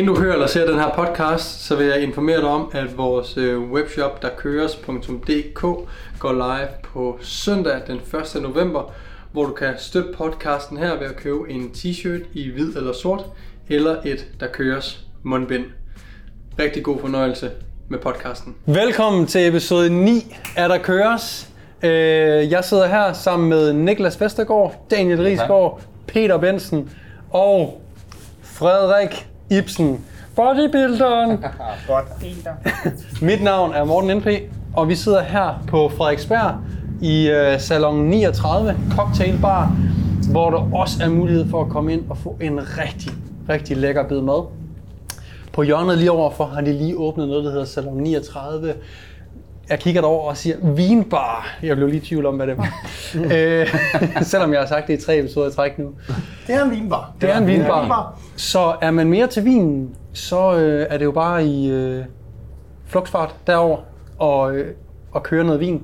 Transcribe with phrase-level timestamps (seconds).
[0.00, 2.98] Inden du hører eller ser den her podcast, så vil jeg informere dig om, at
[2.98, 5.60] vores øh, webshop, der køres.dk,
[6.18, 8.00] går live på søndag den
[8.36, 8.42] 1.
[8.42, 8.92] november,
[9.32, 13.24] hvor du kan støtte podcasten her ved at købe en t-shirt i hvid eller sort,
[13.68, 15.64] eller et der køres mundbind.
[16.58, 17.50] Rigtig god fornøjelse
[17.88, 18.54] med podcasten.
[18.66, 21.48] Velkommen til episode 9 af Der Køres.
[21.82, 21.90] Øh,
[22.50, 26.90] Jeg sidder her sammen med Niklas Vestergaard, Daniel Risgaard, Peter Bensen
[27.30, 27.82] og
[28.42, 30.04] Frederik Ibsen.
[30.36, 31.30] Bodybuilderen.
[33.28, 34.26] Mit navn er Morten NP,
[34.76, 36.54] og vi sidder her på Frederiksberg
[37.02, 39.76] i øh, salon 39 Cocktail Bar,
[40.30, 43.12] hvor der også er mulighed for at komme ind og få en rigtig,
[43.48, 44.46] rigtig lækker bid mad.
[45.52, 48.74] På hjørnet lige overfor har de lige åbnet noget, der hedder Salon 39.
[49.70, 51.58] Jeg kigger derover og siger, vinbar.
[51.62, 52.68] Jeg blev lige i tvivl om, hvad det var.
[53.34, 53.74] øh,
[54.22, 55.90] selvom jeg har sagt det i tre episoder i træk nu.
[56.46, 57.12] Det er en vinbar.
[57.20, 58.18] Det er en vinbar.
[58.36, 62.04] Så er man mere til vinen, så øh, er det jo bare i øh,
[62.86, 63.78] flugsfart derover
[64.18, 64.74] og, øh,
[65.12, 65.82] og køre noget vin.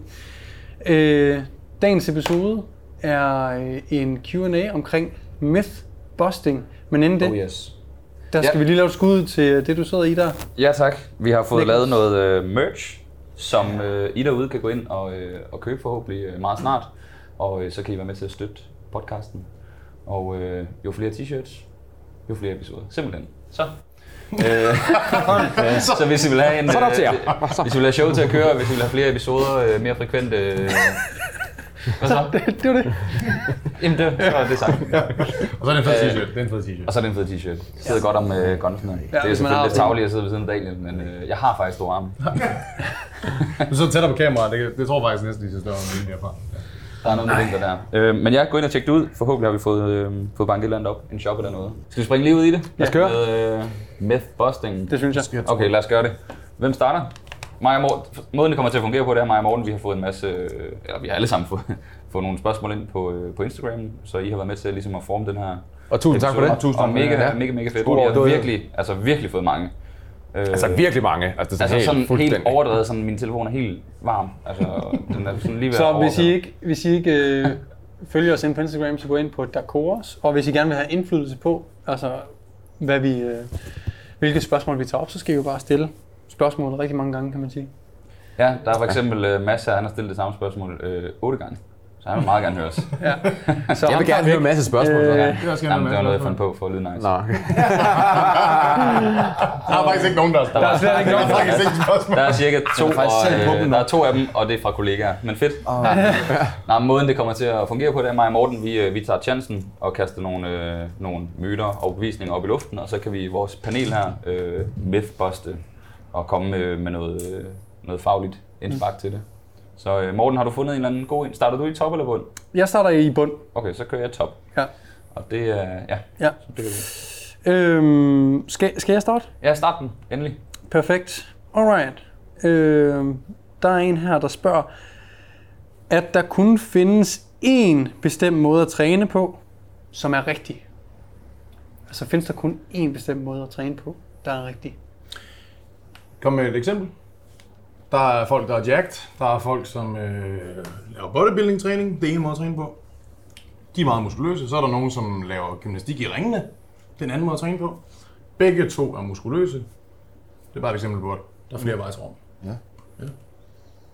[0.87, 1.39] Øh,
[1.83, 2.63] dagens episode
[3.03, 5.69] er øh, en Q&A omkring myth
[6.19, 6.65] busting.
[6.91, 7.75] Men inden det, Oh yes.
[8.33, 8.59] der skal Ja.
[8.59, 10.31] vi lige lave et skud til det, du sidder i der.
[10.59, 10.97] Ja tak.
[11.19, 11.75] Vi har fået Niklas.
[11.75, 13.01] lavet noget øh, merch,
[13.37, 16.83] som øh, I derude kan gå ind og, øh, og købe forhåbentlig øh, meget snart.
[17.39, 19.45] Og øh, så kan I være med til at støtte podcasten.
[20.07, 21.65] Og øh, jo flere t-shirts,
[22.31, 22.83] jo flere episoder.
[22.91, 23.29] Simpelthen.
[23.51, 23.63] Så.
[24.33, 24.75] øh,
[25.81, 28.31] så hvis I vil have en, Så øh, hvis I vil have show til at
[28.31, 30.37] køre, hvis I vil have flere episoder, øh, mere frekvente...
[30.37, 30.71] Øh,
[31.99, 32.25] hvad så?
[32.33, 32.95] Det, det var det.
[33.83, 34.83] Jamen det, så er det sagt.
[35.61, 36.29] Og så er det en fed t-shirt.
[36.35, 36.87] Det er en fed t-shirt.
[36.87, 37.65] Og så er det en fed t-shirt.
[37.81, 38.93] Sidder godt om øh, gunsene.
[39.13, 40.49] Ja, det er hvis man har selvfølgelig lidt sådan- tavligt at sidde ved siden af
[40.49, 42.11] Daniel, men øh, jeg har faktisk store arme.
[43.71, 44.53] Du sidder tættere på kameraet.
[44.53, 46.35] Det, det tror jeg faktisk næsten, de ser større end herfra.
[47.05, 47.77] Der er noget med vinkler der.
[47.93, 49.07] Øh, men jeg går ind og tjekke det ud.
[49.19, 51.03] Forhåbentlig har vi fået, øh, fået banket et eller andet op.
[51.13, 51.73] En shop eller noget.
[51.91, 52.71] Skal vi springe lige ud i det?
[52.79, 53.09] Lad os køre.
[53.09, 53.65] Med, øh,
[54.01, 54.91] myth busting.
[54.91, 55.51] Det synes jeg.
[55.51, 56.13] Okay, lad os gøre det.
[56.57, 57.01] Hvem starter?
[57.61, 58.23] Og Morten.
[58.33, 59.67] Måden det kommer til at fungere på, det er og Morten.
[59.67, 60.51] Vi har fået en masse, øh,
[60.85, 61.61] eller vi har alle sammen fået,
[62.13, 63.91] fået nogle spørgsmål ind på, øh, på Instagram.
[64.05, 65.57] Så I har været med til ligesom at forme den her
[65.91, 66.51] Og tusind tak for det.
[66.51, 67.35] Og tusind og mega, Ja.
[67.35, 67.87] mega, mega fedt.
[67.87, 68.25] Vi har det.
[68.25, 69.69] virkelig, altså virkelig fået mange.
[70.35, 71.27] Øh, Altså virkelig mange.
[71.39, 74.31] Altså, det er Altså sådan helt overdrevet, sådan min telefon er helt varm.
[74.47, 74.65] Altså,
[75.09, 77.47] den er sådan lige ved Så at hvis I ikke, hvis I ikke øh,
[78.09, 80.19] følger os ind på Instagram, så gå ind på Dakoros.
[80.23, 82.11] Og hvis I gerne vil have indflydelse på, altså
[82.79, 83.37] hvad vi, øh,
[84.19, 85.89] hvilke spørgsmål vi tager op, så skal I jo bare stille
[86.29, 87.69] spørgsmålet rigtig mange gange, kan man sige.
[88.39, 91.11] Ja, der er for eksempel uh, Mads her, han har stillet det samme spørgsmål øh,
[91.23, 91.57] otte gange.
[92.07, 92.75] Så han vil meget gerne høre os.
[93.79, 95.01] Så Jeg vil gerne høre en masse spørgsmål.
[95.01, 97.07] Øh, er også Jamen, det var noget, jeg fandt på for at lyde nice.
[97.07, 97.09] Nå.
[99.69, 101.59] Der er faktisk ikke nogen, der har Der er slet ikke Der nogen, er faktisk
[101.59, 102.17] ikke spørgsmål.
[102.17, 104.59] Der er cirka to, faktisk og, øh, dem der er to af dem, og det
[104.59, 105.15] er fra kollegaer.
[105.23, 105.53] Men fedt.
[106.69, 108.95] Nej, måden det kommer til at fungere på, det er mig og Morten, vi, øh,
[108.95, 112.89] vi tager chancen og kaster nogle, øh, nogle myter og bevisninger op i luften, og
[112.89, 115.51] så kan vi vores panel her øh, mythbuste
[116.17, 117.45] og komme med, med noget, øh,
[117.83, 119.21] noget fagligt indspark til det.
[119.77, 121.35] Så øh, Morten, har du fundet en eller anden god en?
[121.35, 122.23] Starter du i top eller bund?
[122.55, 123.33] Jeg starter i bund.
[123.55, 124.35] Okay, så kører jeg top.
[124.57, 124.65] Ja.
[125.15, 126.31] Og det er, ja, Ja.
[126.41, 126.65] så det
[127.45, 127.53] kan.
[127.53, 129.25] Øhm, skal, skal jeg starte?
[129.43, 130.39] Ja, start den, endelig.
[130.71, 131.35] Perfekt.
[131.55, 132.07] Alright.
[132.45, 133.19] Øhm,
[133.63, 134.63] der er en her, der spørger,
[135.91, 139.39] at der kun findes én bestemt måde at træne på,
[139.91, 140.67] som er rigtig.
[141.87, 144.79] Altså findes der kun én bestemt måde at træne på, der er rigtig.
[146.27, 146.89] Kom med et eksempel.
[147.93, 148.93] Der er folk, der er jacked.
[149.19, 150.39] Der er folk, som øh,
[150.95, 152.01] laver bodybuilding-træning.
[152.01, 152.75] Det er en måde at træne på.
[153.77, 154.49] De er meget muskuløse.
[154.49, 156.37] Så er der nogen, som laver gymnastik i ringene.
[156.37, 157.79] Det er en anden måde at træne på.
[158.39, 159.59] Begge to er muskuløse.
[159.59, 161.19] Det er bare et eksempel på, at
[161.51, 162.13] der er flere vejsrum.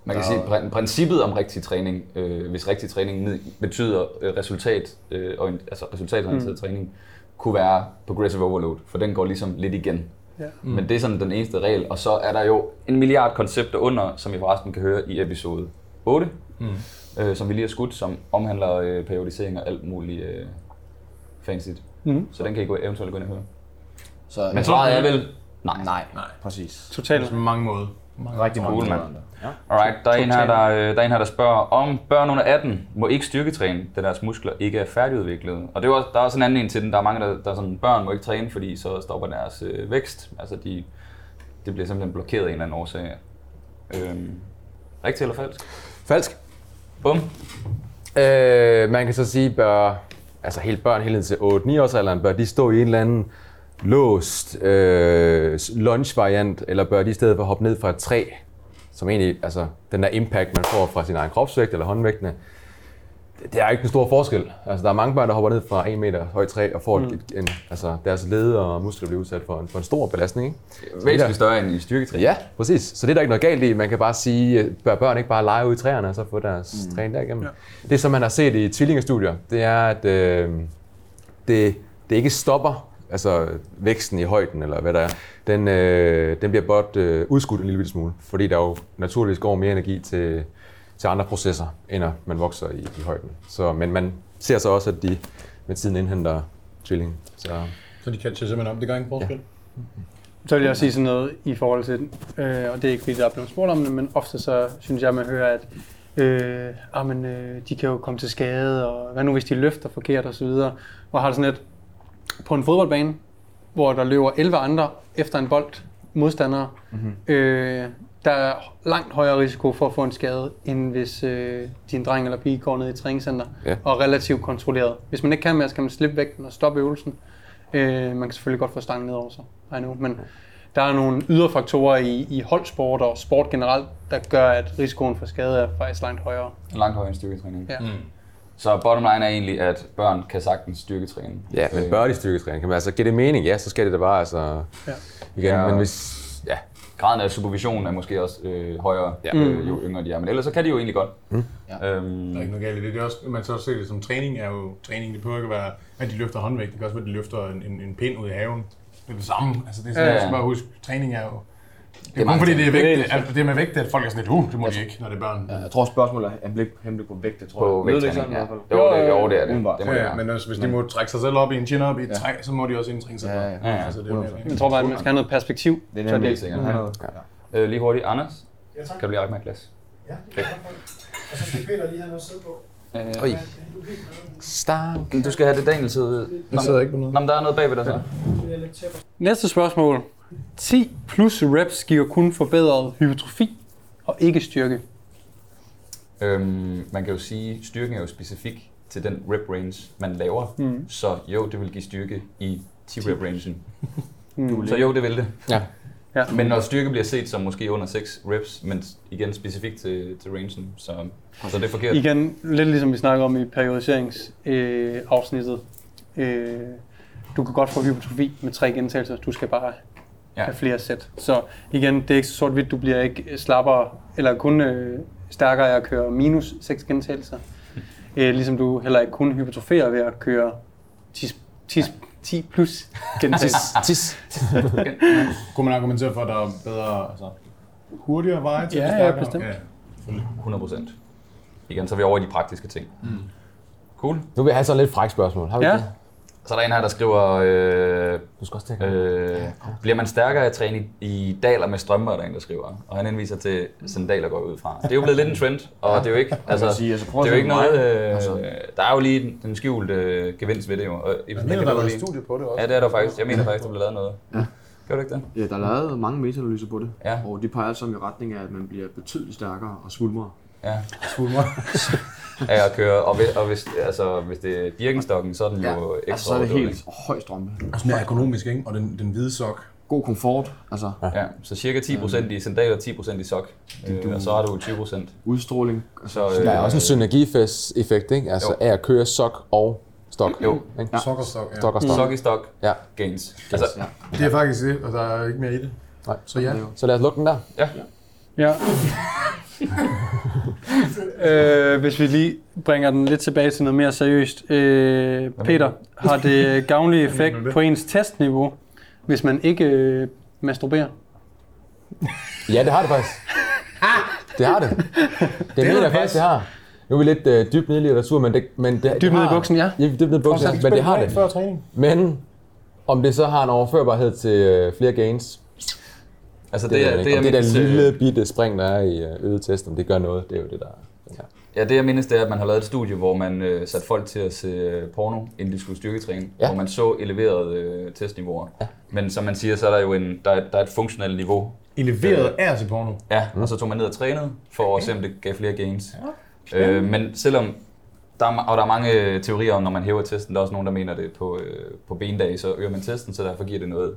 [0.04, 4.96] Man kan sige, at princippet om rigtig træning, øh, hvis rigtig træning betyder øh, resultat,
[5.11, 6.56] øh, og, altså resultatorienteret mm.
[6.56, 6.94] træning,
[7.38, 10.11] kunne være progressive overload, for den går ligesom lidt igen.
[10.43, 10.50] Ja.
[10.62, 10.71] Mm.
[10.71, 13.79] Men det er sådan den eneste regel, og så er der jo en milliard koncepter
[13.79, 15.69] under, som I forresten kan høre i episode
[16.05, 16.29] 8,
[16.59, 16.69] mm.
[17.21, 20.47] øh, som vi lige har skudt, som omhandler øh, periodisering og alt muligt øh,
[21.43, 21.69] fancy.
[22.05, 22.29] Mm.
[22.33, 23.43] Så den kan I gå, eventuelt gå ind og høre.
[24.29, 25.29] Så, Men svaret er vel
[25.62, 25.77] nej.
[25.85, 26.89] Nej, nej, præcis.
[26.93, 27.31] Totalt.
[27.31, 27.87] På mange måder.
[28.41, 29.00] Rigtig mange Cool, mand.
[29.00, 29.21] måder.
[29.43, 29.75] Ja.
[29.75, 32.31] Alright, der er, en her, der, øh, der er en her, der spørger, om børn
[32.31, 35.69] under 18 må ikke styrketræne, da deres muskler ikke er færdigudviklede.
[35.75, 36.93] Og det er også, der er også en anden en til den.
[36.93, 39.62] Der er mange, der, der er sådan, børn må ikke træne, fordi så stopper deres
[39.67, 40.31] øh, vækst.
[40.39, 40.85] Altså, de,
[41.67, 43.17] det bliver simpelthen blokeret af en eller anden årsag.
[43.94, 44.31] Øhm,
[45.05, 45.61] rigtigt eller falsk?
[46.06, 46.37] Falsk.
[47.03, 47.21] Bum.
[48.17, 49.94] Øh, man kan så sige, bør,
[50.43, 51.39] altså helt børn helt til 8-9
[51.81, 53.27] års alderen, bør de stå i en eller anden
[53.83, 58.25] låst øh, lunge-variant, eller bør de i stedet for hoppe ned fra et træ,
[58.93, 62.35] som egentlig, altså den der impact, man får fra sin egen kropsvægt eller håndvægtene,
[63.53, 64.53] det er ikke en stor forskel.
[64.67, 66.99] Altså, der er mange børn, der hopper ned fra 1 meter højt træ og får
[66.99, 67.05] mm.
[67.05, 70.47] et, en, altså, deres led og muskler bliver udsat for en, for en stor belastning.
[70.47, 71.06] Ikke?
[71.06, 72.23] Væsentligt større end i styrketræning.
[72.23, 72.83] Ja, præcis.
[72.83, 73.73] Så det er der ikke noget galt i.
[73.73, 76.25] Man kan bare sige, øh, bør børn ikke bare lege ude i træerne og så
[76.31, 76.94] få deres mm.
[76.94, 77.43] træning derigennem.
[77.44, 77.89] Ja.
[77.89, 80.50] Det, som man har set i tvillingestudier, det er, at øh,
[81.49, 81.75] det,
[82.11, 83.49] det ikke stopper altså
[83.79, 85.09] væksten i højden, eller hvad der er,
[85.47, 89.55] den, øh, den bliver blot øh, udskudt en lille smule, fordi der jo naturligvis går
[89.55, 90.44] mere energi til,
[90.99, 93.31] til andre processer, end at man vokser i, i højden.
[93.49, 95.19] Så, men man ser så også, at de
[95.67, 96.41] med tiden indhenter
[96.85, 97.17] tvilling.
[97.37, 97.62] Så,
[98.05, 98.81] Så de catcher simpelthen op.
[98.81, 99.41] Det gør ingen forskel.
[100.47, 102.00] Så vil jeg også sige sådan noget i forhold til,
[102.38, 104.69] øh, og det er ikke fordi, der er blevet spurgt om det, men ofte så
[104.81, 105.69] synes jeg, man hører, at
[106.17, 109.55] øh, ah, men, øh, de kan jo komme til skade, og hvad nu hvis de
[109.55, 110.47] løfter forkert osv.
[110.47, 111.62] Hvor har det sådan et,
[112.46, 113.14] på en fodboldbane,
[113.75, 115.82] hvor der løber 11 andre efter en bold,
[116.14, 117.17] modstandere, mm-hmm.
[117.34, 117.88] øh,
[118.25, 122.26] der er langt højere risiko for at få en skade, end hvis øh, din dreng
[122.26, 123.76] eller pige går ned i træningscenter Ja.
[123.84, 124.94] og er relativt kontrolleret.
[125.08, 127.14] Hvis man ikke kan mere, så kan man slippe vægten og stoppe øvelsen.
[127.73, 129.44] Øh, man kan selvfølgelig godt få stangen ned over sig,
[129.76, 130.20] I know, men
[130.75, 135.17] der er nogle ydre faktorer i, i holdsport og sport generelt, der gør, at risikoen
[135.17, 136.50] for skade er faktisk langt højere.
[136.75, 137.67] Langt højere end styrketræning.
[137.70, 137.79] Ja.
[137.79, 137.87] Mm.
[138.56, 141.34] Så bottom line er egentlig, at børn kan sagtens styrketræne.
[141.54, 142.60] ja, men bør de styrketræning?
[142.60, 143.44] Kan man altså give det mening?
[143.46, 144.62] Ja, så skal det da bare altså...
[144.87, 144.93] Ja.
[145.37, 145.66] Igen, Ja.
[145.66, 146.22] men hvis...
[146.46, 146.58] Ja,
[146.99, 149.37] Graden af supervision er måske også øh, højere, Ja.
[149.37, 150.19] øh, jo yngre de er.
[150.19, 151.10] Men ellers så kan de jo egentlig godt.
[151.31, 151.44] Mm.
[151.69, 151.88] Ja.
[151.94, 152.94] Øhm, Der er ikke noget galt i det.
[152.94, 155.12] det er også, man så ser det som træning, er jo træning.
[155.14, 156.70] Det behøver ikke være, at de løfter håndvægt.
[156.70, 158.64] Det kan også være, at de løfter en, en, en pind ud i haven.
[159.06, 159.55] Det er det samme.
[159.66, 160.25] Altså, det er sådan, Ja, ja, ja.
[160.26, 160.31] ja.
[160.32, 161.40] bare huske, træning er jo...
[162.14, 162.72] Det er, er kun fordi, det er, ting.
[162.72, 164.58] vægt, Det er- altså, det er med vægt, at folk er sådan lidt, uh, det
[164.60, 165.46] må de ikke, når det er børn.
[165.49, 167.96] Ja, jeg tror spørgsmålet er blik henblik på vægt, det tror på jeg.
[167.96, 168.43] Ikke vægttræning, ja.
[168.43, 168.60] i hvert fald?
[168.81, 169.50] Jo, det, jo, det er det.
[169.50, 169.78] Umiddelbart.
[169.78, 170.16] det må Ja, være.
[170.16, 172.14] men også, hvis de må trække sig selv op i en chin-up i et Ja.
[172.14, 173.60] træ, så må de også indtrænge sig Ja, selv.
[173.64, 173.84] ja, ja.
[173.84, 174.25] Altså, det er jo.
[174.49, 175.82] Jeg tror bare, at man skal have noget perspektiv.
[175.94, 176.60] Det er nemlig Helt sikkert.
[176.62, 176.78] Ja.
[177.54, 177.60] Ja.
[177.60, 178.32] Øh, lige hurtigt, Anders.
[178.76, 179.70] Kan du lige række mig et glas?
[180.08, 180.76] Ja, det kan jeg godt.
[181.32, 182.62] Og så skal Peter lige have noget at sidde på.
[182.97, 183.37] Øh, Oj.
[184.41, 185.25] Stank.
[185.25, 186.29] du skal have det Daniel sidde.
[186.53, 187.15] Jeg sidder ikke på noget.
[187.15, 187.93] Nå, men der er noget bagved dig så.
[187.93, 188.00] Er.
[189.19, 190.03] Næste spørgsmål.
[190.56, 193.59] 10 plus reps giver kun forbedret hypertrofi
[194.05, 194.81] og ikke styrke.
[196.21, 200.17] Øhm, man kan jo sige, at styrken er jo specifik til den rep range, man
[200.17, 200.55] laver.
[200.59, 200.85] Mm.
[200.89, 203.56] Så jo, det vil give styrke i 10 rep rangen.
[204.37, 204.67] Mm.
[204.67, 205.27] Så jo, det vil det.
[205.49, 205.62] Ja.
[206.14, 206.25] Ja.
[206.32, 210.31] Men når styrke bliver set som måske under 6 reps, men igen specifikt til, til
[210.31, 210.93] rangen, så,
[211.49, 211.97] så det er forkert.
[211.97, 214.97] Igen, lidt ligesom vi snakker om i periodiseringsafsnittet.
[214.97, 215.61] Øh, afsnittet.
[216.17, 216.61] øh,
[217.37, 219.73] du kan godt få hypertrofi med tre gentagelser, du skal bare
[220.37, 220.43] Ja.
[220.44, 221.11] have flere sæt.
[221.19, 221.41] Så
[221.73, 224.99] igen, det er ikke så sort-hvidt, du bliver ikke slappere, eller kun øh,
[225.31, 227.38] stærkere af at køre minus 6 gentagelser.
[228.17, 230.53] Øh, ligesom du heller ikke kun hypertroferer ved at køre
[231.15, 231.26] 10,
[231.69, 231.82] 10,
[232.22, 232.88] 10 plus
[233.20, 233.80] gentagelser.
[233.84, 234.16] Tis.
[235.54, 237.30] Kunne man argumentere for, at der er bedre, altså,
[237.90, 239.44] hurtigere veje til Ja, det ja, bestemt.
[239.44, 239.52] Ja,
[239.96, 240.28] selvfølgelig.
[240.46, 240.90] 100%.
[241.69, 242.86] Igen, så er vi over i de praktiske ting.
[243.02, 243.08] Mm.
[243.98, 244.16] Cool.
[244.36, 245.48] Nu vil jeg have sådan lidt fræk spørgsmål.
[245.48, 245.72] Har vi Ja.
[245.72, 245.84] det?
[246.44, 249.39] Så er der en her, der skriver, øh, Du skal også at øh,
[249.83, 252.41] bliver man stærkere af at træne i, i daler med strømper, er der en, der
[252.41, 252.83] skriver.
[252.89, 254.79] Og han henviser til sandaler, går ud fra.
[254.83, 257.06] Det er jo blevet lidt en trend, og det er jo ikke, altså, sige, altså,
[257.12, 258.35] det er jo ikke noget, øh, Altså.
[258.77, 260.94] der er jo lige den, skjulte øh, gevinst ved det jo.
[260.94, 262.61] Og, Jeg mener, der er lavet studie på det også.
[262.63, 263.19] Ja, det er der faktisk.
[263.19, 264.13] Jeg mener faktisk, der blev lavet noget.
[264.34, 264.44] Ja.
[264.89, 265.22] Gør du ikke det?
[265.37, 267.19] Ja, der er lavet mange metaanalyser på det, Ja.
[267.27, 270.31] og de peger alle sammen i retning af, at man bliver betydeligt stærkere og svulmere.
[270.64, 270.78] Ja.
[271.16, 271.42] Svulmer.
[272.48, 275.64] Af at køre, og, hvis, og hvis, altså, hvis det er Birkenstokken, så er den
[275.64, 277.50] jo ekstra altså, så er det helt høj strømpe.
[277.72, 278.62] Også mere økonomisk, ikke?
[278.66, 279.64] Og den, den hvide sok.
[279.88, 283.48] God komfort, altså Ja, så cirka 10% i sandaler, 10% i sok.
[283.88, 284.96] Øh, og så har du 20%.
[285.24, 285.84] udstråling.
[286.06, 288.32] Så, Der er også en synergieffekt, ikke?
[288.32, 288.66] Altså Jo.
[288.66, 290.32] af at køre sok og stok.
[290.42, 290.60] Jo.
[290.81, 290.90] Ikke?
[290.92, 290.98] Ja.
[290.98, 291.56] Sok og stok, ja.
[291.60, 291.94] Stok og stok.
[291.96, 292.72] Sok i stok, Ja.
[292.96, 293.36] gains.
[293.52, 293.84] Altså, Ja.
[294.19, 295.70] Det er faktisk det, og der er ikke mere i det.
[296.06, 296.16] Nej.
[296.24, 296.52] Så ja.
[296.76, 297.36] Så lad os lukke den der.
[297.58, 297.69] ja.
[298.38, 298.54] Ja.
[301.24, 304.50] Øh, hvis vi lige bringer den lidt tilbage til noget mere seriøst.
[304.50, 308.52] Øh, Peter, har det gavnlig effekt på ens testniveau,
[309.06, 310.08] hvis man ikke øh,
[310.40, 310.86] masturberer?
[312.48, 313.10] Ja, det har det faktisk.
[314.38, 314.70] Det har det.
[315.56, 316.46] Det mener jeg faktisk, det har.
[316.88, 319.24] Nu er vi lidt øh, dybt nede i litteratur, men det, men det, det nede
[319.24, 319.70] i buksen, ja.
[319.78, 321.10] Ja, dybt nede i buksen, men det har det.
[321.10, 321.64] Før træning.
[321.74, 322.19] Men
[322.86, 325.40] om det så har en overførbarhed til øh, flere gains,
[326.53, 328.59] Altså, det, det, det, er, det, det, om jeg det der øh, lille bitte spring,
[328.59, 330.67] der er i øh, øget test, om det gør noget, det er jo det, der
[331.11, 331.25] her.
[331.56, 333.67] Ja, det jeg mindes, det er, at man har lavet et studie, hvor man øh,
[333.67, 336.27] satte folk til at se øh, porno, inden de skulle styrketræne, Ja.
[336.41, 336.47] ja.
[336.49, 338.47] hvor man så eleverede øh, testniveauer.
[338.61, 338.67] Ja.
[338.91, 341.17] Men som man siger, så er der jo en, der, er, der er et funktionelt
[341.17, 341.53] niveau.
[341.77, 342.93] Eleveret er til porno.
[343.11, 345.53] Ja, og så tog man ned og trænede, for at se, om det gav flere
[345.53, 345.97] gains.
[346.53, 346.69] Ja.
[346.71, 347.55] Øh, men selvom,
[348.21, 350.53] der er, og der er mange teorier om, når man hæver testen, der er også
[350.53, 353.59] nogen, der mener det på, øh, på bendage, så øger man testen, så derfor giver
[353.59, 353.94] det noget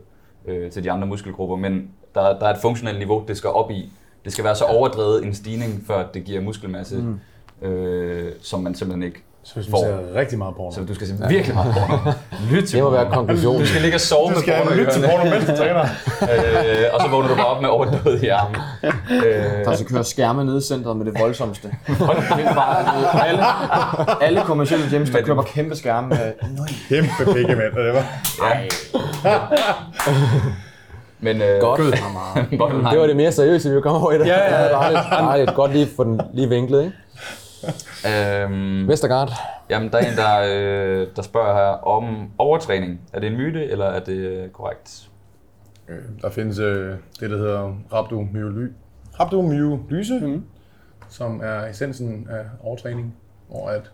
[0.48, 1.56] øh, til de andre muskelgrupper.
[1.56, 3.91] Men der, der er et funktionelt niveau, det skal op i.
[4.25, 6.95] Det skal være så overdrevet en stigning, før det giver muskelmasse.
[6.95, 7.67] Mm.
[7.67, 10.72] øh, som man simpelthen ikke Så hvis man ser rigtig meget porno.
[10.72, 12.12] Så du skal se virkelig meget porno.
[12.51, 13.62] Lyt til Det må være konklusionen.
[13.62, 15.81] Du skal ligge og sove med porno i lytte til porno, mens du træner.
[16.31, 18.62] øh, og så vågner du bare op med overdød i armen.
[18.84, 21.67] Øh, Der skal køre skærme nede i centret med det voldsomste.
[22.60, 23.43] Bare, alle,
[24.24, 26.34] alle kommercielle gyms, der bare kæmpe skærme med
[26.89, 27.75] Kæmpe pikke, mand.
[27.75, 28.05] Det var.
[31.25, 31.79] Men øh, Godt.
[31.82, 31.96] line.
[32.91, 34.27] Det var det mere seriøse, vi kom over i det.
[34.27, 34.70] Ja, ja, ja.
[34.72, 35.55] Dejligt, dejligt.
[35.55, 36.96] Godt lige få den lige vinklet, ikke?
[38.44, 39.32] Øhm, Vestergaard.
[39.70, 40.39] jamen, der er en, der,
[41.01, 43.01] øh, der spørger her om overtræning.
[43.13, 45.10] Er det en myte, eller er det øh, korrekt?
[45.89, 48.74] Øh, Der findes øh, det, der hedder rhabdomyoly-
[49.20, 50.44] rhabdomyolyse, mm.
[51.10, 53.15] som er essensen af overtræning,
[53.50, 53.91] hvor at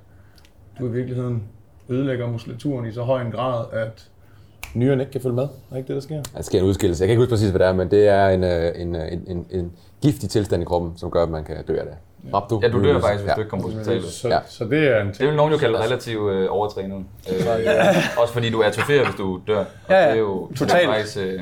[0.80, 1.44] du i virkeligheden
[1.90, 4.10] ødelægger muskulaturen i så høj en grad, at
[4.76, 5.48] nyrerne ikke kan følge med.
[5.72, 6.22] Er ikke det, der sker?
[6.36, 7.02] Der sker en udskillelse.
[7.04, 9.02] Jeg kan ikke huske præcis, hvad det er, men det er en, øh, en, øh,
[9.12, 11.94] en, en, en giftig tilstand i kroppen, som gør, at man kan dø af det.
[12.34, 12.60] Rhabdo.
[12.64, 13.36] Ja, du dør faktisk, hvis ja.
[13.36, 14.06] du ikke kommer på hospitalet.
[14.06, 14.34] Så, Ja.
[14.34, 14.40] ja.
[14.48, 15.28] så det er en Det ting.
[15.30, 16.98] vil nogen jo kalde relativt øh, overtrænet.
[17.32, 17.36] Øh,
[18.22, 19.58] også fordi du er atroferet, hvis du dør.
[19.60, 20.08] Og Ja, ja.
[20.08, 20.90] Det er jo Totalt.
[20.90, 21.18] faktisk...
[21.18, 21.40] Øh,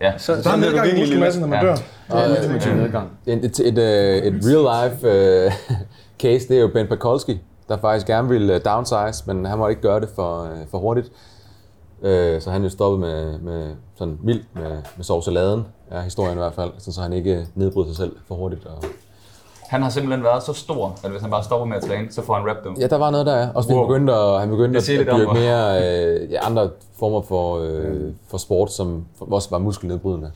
[0.00, 1.66] ja, Så, Der så er er nedgang i muskelmassen, når man Ja.
[1.66, 1.74] dør.
[1.74, 3.10] det er ultimativ nedgang.
[3.26, 5.52] Et, et, et, øh, et real life øh,
[6.22, 9.82] case, det er jo Ben Pakulski, der faktisk gerne ville downsize, men han måtte ikke
[9.82, 11.12] gøre det for, for hurtigt.
[12.04, 16.38] Øh, så han er jo stoppet med, med sådan mildt med, med sovsaladen, er historien
[16.38, 18.66] i hvert fald, så, så han ikke nedbryder sig selv for hurtigt.
[18.66, 18.84] Og...
[19.68, 22.22] han har simpelthen været så stor, at hvis han bare stopper med at træne, så
[22.22, 22.74] får han rap dem.
[22.80, 23.48] Ja, der var noget der, ja.
[23.54, 23.78] Også Wow.
[23.78, 25.82] han begyndte at, han begyndte at, dyrke mere
[26.22, 30.30] øh, ja, andre former for, øh, for sport, som også var muskelnedbrydende.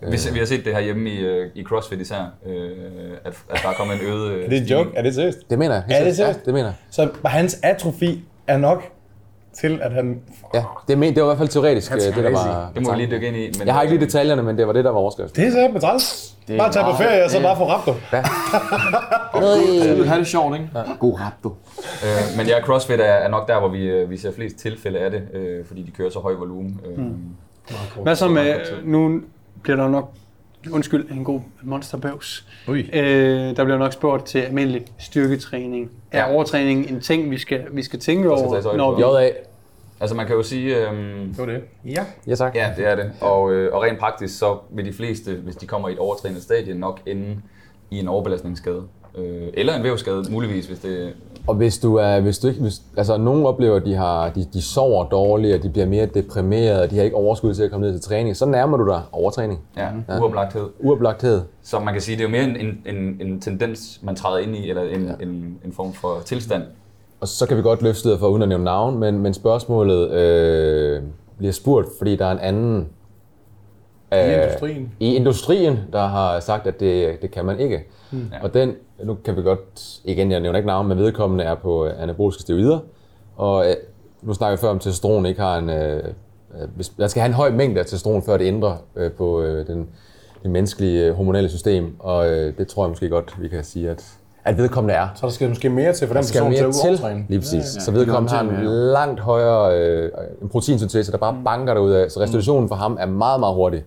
[0.00, 2.70] Vi, vi har set det her hjemme i, øh, i CrossFit især, øh,
[3.24, 4.30] at, at der er kommet en øget...
[4.30, 4.90] øh, Er det en joke?
[4.94, 5.38] Er det seriøst?
[5.50, 5.84] Det mener jeg.
[5.90, 6.44] Er det ja, seriøst?
[6.44, 6.74] det mener jeg.
[6.90, 8.82] Så hans atrofi er nok
[9.52, 10.22] til, at han...
[10.54, 12.82] Ja, det, men, det var i hvert fald teoretisk, That's øh, det der var Det
[12.82, 13.52] må vi lige dykke ind i.
[13.58, 15.36] Men, Jeg har ikke lige detaljerne, men det var det, der var overskrift.
[15.36, 16.34] Det er med træls.
[16.48, 17.92] Det er Bare tage på ferie, og så bare få rhabdo.
[19.92, 20.68] Du vil have det sjovt, ikke?
[20.98, 21.52] God rap, du.
[22.04, 24.98] Øh, men ja, CrossFit er, er nok der, hvor vi, øh, vi ser flest tilfælde
[24.98, 26.80] af det, øh, fordi de kører så høj volumen.
[26.86, 27.14] Øh, mm.
[28.02, 29.20] Hvad så med, nu
[29.62, 30.10] bliver der nok,
[30.72, 32.46] undskyld, en god monsterbøvs.
[32.68, 32.76] Øh,
[33.56, 35.90] der bliver nok spurgt til almindelig styrketræning.
[36.12, 36.34] Er Ja.
[36.34, 39.22] overtræning en ting, vi skal, vi skal tænke over, når vi...
[39.24, 39.30] JA.
[40.00, 41.60] Altså man kan jo sige, øh, Det var det.
[41.84, 42.04] Ja.
[42.26, 42.54] Ja, tak.
[42.54, 45.66] ja det er det, og, øh, og rent praktisk så vil de fleste, hvis de
[45.66, 47.36] kommer i et overtrænet stadie, nok ende
[47.90, 48.82] i en overbelastningsskade.
[49.18, 51.12] Øh, eller en vævskade, muligvis, hvis det...
[51.46, 54.46] Og hvis du er, hvis du ikke, hvis, altså nogen oplever, at de, har, de,
[54.52, 57.70] de sover dårligt, og de bliver mere deprimerede, og de har ikke overskud til at
[57.70, 59.60] komme ned til træning, så nærmer du dig overtræning.
[59.76, 59.88] Ja,
[60.20, 60.68] uoplagthed.
[60.80, 61.42] Uoplagthed.
[61.62, 64.38] Så man kan sige, det er jo mere en, en, en, en tendens, man træder
[64.38, 65.12] ind i, eller en, ja.
[65.20, 66.62] en, en form for tilstand.
[67.24, 70.10] Og så kan vi godt løfte det for uden at nævne navn, men, men spørgsmålet
[70.10, 71.02] øh,
[71.38, 72.88] bliver spurgt, fordi der er en anden
[74.12, 74.92] I øh, industrien.
[75.00, 77.84] i industrien, der har sagt, at det, det kan man ikke.
[78.10, 78.30] Mm.
[78.42, 78.72] Og den,
[79.04, 82.42] nu kan vi godt, igen jeg nævner ikke navn, men vedkommende er på øh, anaboliske
[82.42, 82.78] steroider.
[83.36, 83.76] Og øh,
[84.22, 85.70] nu snakker vi før om, at testosteron ikke har en...
[85.70, 86.04] Øh,
[86.60, 89.42] øh, hvis, der skal have en høj mængde af testosteron, før det ændrer øh, på
[89.42, 89.88] øh, den,
[90.42, 91.96] det menneskelige øh, hormonelle system.
[91.98, 95.08] Og øh, det tror jeg måske godt, vi kan sige, at, at vedkommende er.
[95.14, 97.24] Så der skal måske mere til for den person til mere at til, overtræne.
[97.28, 97.52] lige præcis.
[97.52, 97.80] Ja, ja.
[97.80, 100.10] Så det vedkommende har en langt højere øh,
[100.50, 102.10] proteinsyntese, der bare banker derud af.
[102.10, 103.82] Så restitutionen for ham er meget, meget hurtig.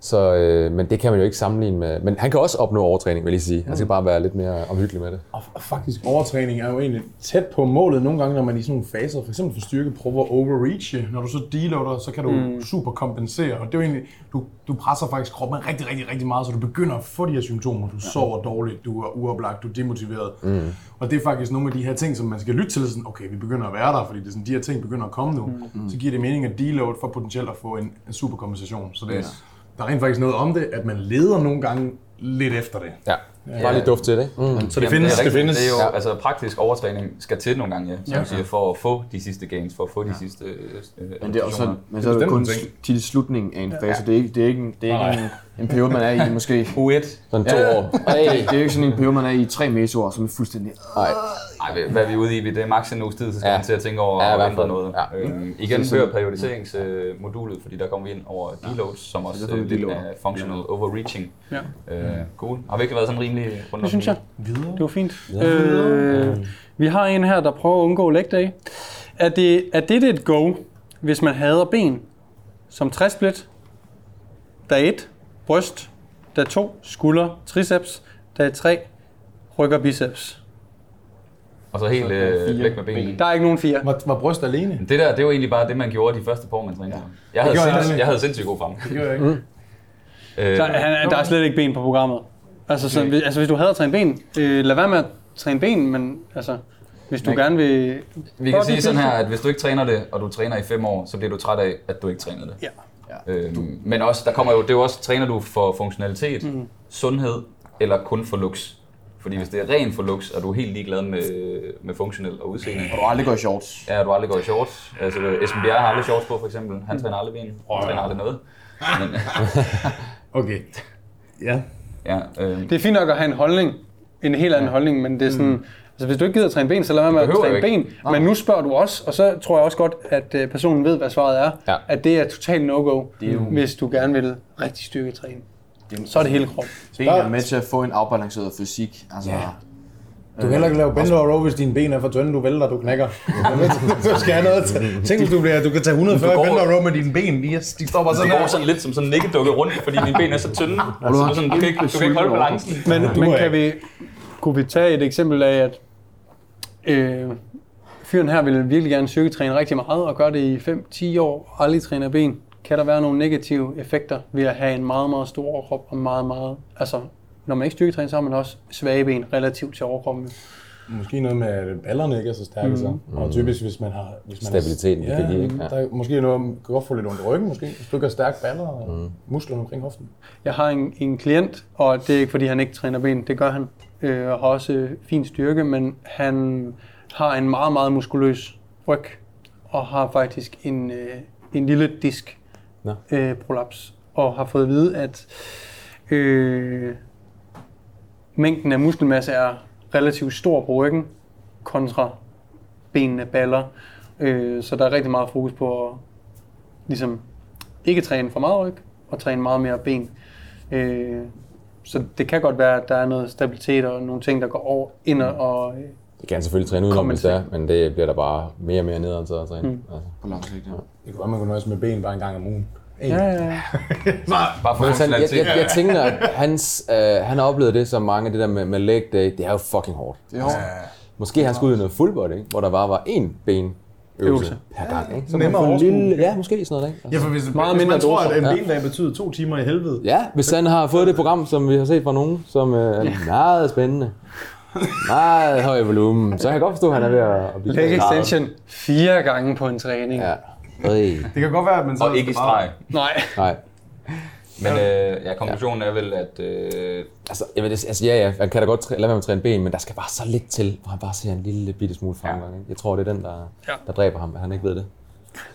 [0.00, 2.00] Så, øh, men det kan man jo ikke sammenligne med.
[2.00, 3.64] Men han kan også opnå overtræning, vil jeg sige.
[3.66, 5.20] Han skal bare være lidt mere omhyggelig med det.
[5.32, 8.62] Og og faktisk overtræning er jo egentlig tæt på målet nogle gange, når man i
[8.62, 11.08] sådan nogle faser, for eksempel for styrke, prøver at overreache.
[11.12, 12.62] Når du så deloader, så kan du mm.
[12.62, 13.58] super kompensere.
[13.58, 14.02] Og det er jo egentlig,
[14.32, 17.32] du, du presser faktisk kroppen rigtig, rigtig, rigtig meget, så du begynder at få de
[17.32, 17.88] her symptomer.
[17.88, 20.30] Du sover dårligt, du er uoplagt, du er demotiveret.
[20.42, 20.60] Mm.
[20.98, 23.06] Og det er faktisk nogle af de her ting, som man skal lytte til, sådan,
[23.06, 25.10] okay, vi begynder at være der, fordi det er sådan, de her ting begynder at
[25.10, 25.46] komme nu.
[25.74, 25.90] Mm.
[25.90, 28.90] Så giver det mening at deload for potentielt at få en, en super kompensation.
[28.94, 29.44] Så det, yes
[29.78, 32.92] der er rent faktisk noget om det, at man leder nogle gange lidt efter det.
[33.06, 33.14] Ja.
[33.62, 34.34] Bare lidt duft til det, ikke?
[34.64, 34.70] Mm.
[34.70, 35.56] Så det findes, det, det, er findes.
[35.56, 35.84] det er jo, Ja.
[35.86, 35.94] ja.
[35.94, 38.24] altså praktisk overtræning skal til nogle gange, ja, som ja.
[38.24, 41.40] siger, for at få de sidste gains, for at få de sidste øh, Men det
[41.40, 42.46] er også, men så er det kun
[42.88, 44.06] i slutningen af en fase.
[44.06, 45.28] Det er ikke, det er ikke, en, det er ikke en,
[45.62, 46.68] en periode, man er i måske.
[46.76, 47.06] U1.
[47.30, 47.78] Sådan to Ja.
[47.78, 47.82] år.
[47.92, 48.00] Det,
[48.50, 50.72] det er ikke sådan en periode, man er i tre mesoår, som er fuldstændig...
[50.96, 51.08] Nej.
[51.60, 52.40] Ej, hvad er vi ude i?
[52.50, 53.52] Det er maks en uges tid, så skal Ja.
[53.52, 53.58] ja.
[53.58, 54.92] man til at tænke over Ja, ja, at ændre noget.
[55.12, 55.18] Ja.
[55.18, 55.24] Ja.
[55.24, 59.56] Øhm, igen Så- hør periodiseringsmodulet, fordi der kommer vi ind over deloads, som også er
[59.56, 61.30] øh, lidt af functional overreaching.
[61.50, 61.56] Ja.
[61.94, 62.02] Øh,
[62.36, 62.58] cool.
[62.70, 63.39] Har vi ikke været sådan rimelig
[63.72, 64.16] rundt Det synes jeg.
[64.38, 64.72] Videre.
[64.72, 65.12] Det var fint.
[65.42, 66.36] Øh,
[66.76, 68.48] vi har en her, der prøver at undgå leg day.
[69.18, 70.52] Er det, er det et go,
[71.00, 72.00] hvis man hader ben
[72.68, 73.48] som træsplit,
[74.70, 75.08] dag 1,
[75.46, 75.90] bryst,
[76.36, 78.02] dag 2, skulder, triceps,
[78.38, 78.78] dag 3,
[79.58, 80.42] ryg og biceps?
[81.72, 83.18] Og så helt øh, væk med benene.
[83.18, 83.80] Der er ikke nogen fire.
[83.84, 84.78] Var, var bryst alene?
[84.88, 87.00] Det der, det var egentlig bare det, man gjorde de første par år, man trænede.
[87.34, 87.98] Jeg, havde gjorde jeg sinds, aldrig.
[87.98, 88.72] jeg havde sindssygt god frem.
[88.88, 89.26] Det gør jeg ikke.
[90.38, 92.18] Øh, Der, han, der er slet ikke ben på programmet.
[92.70, 95.04] Altså, så, hvis, altså hvis du hader at træne ben, øh, lad være med at
[95.36, 96.58] træne ben, men altså,
[97.08, 98.02] hvis du Man- gerne vil...
[98.38, 100.62] Vi kan sige sådan her, at hvis du ikke træner det, og du træner i
[100.62, 102.54] fem år, så bliver du træt af, at du ikke træner det.
[102.62, 102.68] Ja.
[103.26, 106.68] Øhm, men også, der kommer jo, det er jo også, træner du for funktionalitet, mm.
[106.88, 107.42] sundhed,
[107.80, 108.76] eller kun for looks?
[109.18, 111.22] Fordi hvis det er ren for looks, og du er helt ligeglad med,
[111.82, 113.84] med funktionel og udseende, Og du aldrig går i shorts.
[113.88, 114.92] Ja, du aldrig går i shorts.
[115.00, 116.80] Altså, Esben Bjerre har aldrig shorts på, for eksempel.
[116.88, 117.54] Han træner aldrig ben.
[117.70, 118.38] Han træner aldrig noget.
[119.00, 119.20] Men,
[120.32, 120.60] Okay.
[121.42, 121.60] Ja.
[122.06, 123.72] Ja, øh, Det er fint nok at have en holdning,
[124.22, 125.64] en helt anden holdning, men det er sådan...
[125.92, 127.68] Altså, hvis du ikke gider at træne ben, så lad være med at træne ikke.
[127.68, 128.12] ben.
[128.12, 130.96] Men nu spørger du også, og så tror jeg også godt, at øh, personen ved,
[130.98, 131.50] hvad svaret er.
[131.68, 131.76] Ja.
[131.88, 133.04] At det er totalt no-go,
[133.50, 135.40] hvis du gerne vil rigtig styrketræne.
[136.04, 136.68] Så er det hele kroppen.
[136.98, 139.06] Ben er med til at få en afbalanceret fysik.
[139.14, 139.36] Altså, Ja.
[140.42, 142.40] Du kan heller ikke lave bend over row, hvis dine ben er for tynde, du
[142.40, 143.06] vælter, du knækker.
[144.14, 144.80] du skal have noget til.
[145.04, 147.12] Tænk, hvis du, bliver, du kan tage 140 Du går- bend over row med dine
[147.12, 148.46] ben, de, de står bare sådan går her.
[148.46, 150.82] sådan lidt som sådan en nikkedukke rundt, fordi mine ben er så tynde.
[151.04, 152.76] Altså, du, er sådan, du, kan ikke, du kan ikke holde balancen.
[152.86, 153.72] Men, Du men kan vi,
[154.40, 155.80] kunne vi tage et eksempel af, at
[156.86, 157.30] øh,
[158.04, 160.56] fyren her vil virkelig gerne styrketræne rigtig meget, og gøre det i
[161.16, 162.36] 5-10 år, og aldrig træne ben.
[162.64, 165.96] Kan der være nogle negative effekter ved at have en meget, meget stor overkrop, og
[165.96, 167.00] meget, meget, altså,
[167.46, 170.30] når man ikke styrketræner, så har man også svage ben relativt til overkroppen.
[170.88, 172.98] Måske noget med, at ballerne ikke er så stærke så.
[173.12, 174.12] Og typisk, hvis man har...
[174.24, 175.68] Hvis man Stabiliteten, det ja, kan de ikke, ja.
[175.68, 177.66] Der er måske noget, man kan godt få lidt ondt i ryggen, måske.
[177.66, 180.08] Hvis du ikke har stærke baller og muskler omkring hoften.
[180.44, 183.38] Jeg har en, en klient, og det er ikke fordi, han ikke træner ben, det
[183.38, 183.68] gør han,
[184.02, 186.66] øh, og har også øh, fin styrke, men han
[187.12, 189.04] har en meget, meget muskuløs ryg,
[189.64, 191.16] og har faktisk en, øh,
[191.54, 192.38] en lille disk
[192.82, 192.94] Nå.
[193.10, 195.26] øh, prolaps, og har fået at vide, at
[196.10, 196.94] øh,
[198.40, 199.54] mængden af muskelmasse er
[199.94, 201.06] relativt stor på ryggen,
[201.64, 202.10] kontra
[202.92, 203.64] benene baller.
[204.20, 205.94] Øh, så der er rigtig meget fokus på at
[206.86, 207.20] ligesom,
[207.84, 208.74] ikke træne for meget ryg,
[209.08, 210.10] og træne meget mere ben.
[210.70, 211.22] Øh,
[211.82, 214.66] så det kan godt være, at der er noget stabilitet og nogle ting, der går
[214.66, 215.34] over ind og...
[215.34, 215.84] og øh,
[216.20, 218.84] Det kan selvfølgelig træne udenom, hvis det er, men det bliver der bare mere og
[218.84, 219.68] mere nedad til at træne.
[219.68, 219.82] Mm.
[219.92, 220.08] Altså.
[220.22, 220.72] på lang sigt, ja.
[221.06, 222.66] Det kunne være, man kunne nøjes med ben bare en gang om ugen.
[223.02, 223.60] Ja, ja, ja.
[224.62, 227.88] Bare for Men sådan, jeg, jeg, jeg tænker, at hans, øh, han har oplevet det
[227.88, 230.18] som mange, det der med, med leg day, det er jo fucking hårdt.
[230.30, 230.56] Det er hårdt.
[231.18, 232.44] Måske han skulle ud i noget full body, ikke?
[232.50, 233.74] hvor der bare var én ben
[234.18, 235.16] øvelse per gang.
[235.16, 235.30] Ikke?
[235.30, 236.94] Så Nemmere man lille, ja, måske sådan noget.
[237.04, 237.16] Ikke?
[237.16, 238.54] Ja, for hvis, Meget hvis mindre man tror, at en Ja.
[238.54, 240.00] bendag betyder to timer i helvede.
[240.04, 243.06] Ja, hvis han har fået det program, som vi har set fra nogen, som øh,
[243.06, 244.10] er meget spændende,
[245.08, 247.96] meget høj volumen, så kan jeg godt forstå, at han er ved at, blive Leg
[247.96, 250.22] extension fire gange på en træning.
[250.22, 250.32] Ja.
[250.82, 252.04] Det kan godt være, at man så...
[252.04, 252.70] Og ikke i streg.
[252.88, 253.22] Nej.
[253.36, 253.56] Nej.
[254.62, 258.32] Men øh, ja, konklusionen er vel, at øh, Altså, jeg ved, det- altså, ja, ja,
[258.40, 260.08] han kan da godt træ- lade være med at træne ben, men der skal bare
[260.08, 262.54] så lidt til, hvor han bare ser en lille bitte smule fremgang.
[262.54, 262.64] Ikke?
[262.68, 263.72] Jeg tror, det er den, der, Ja.
[263.86, 264.86] der dræber ham, at han ikke ved det.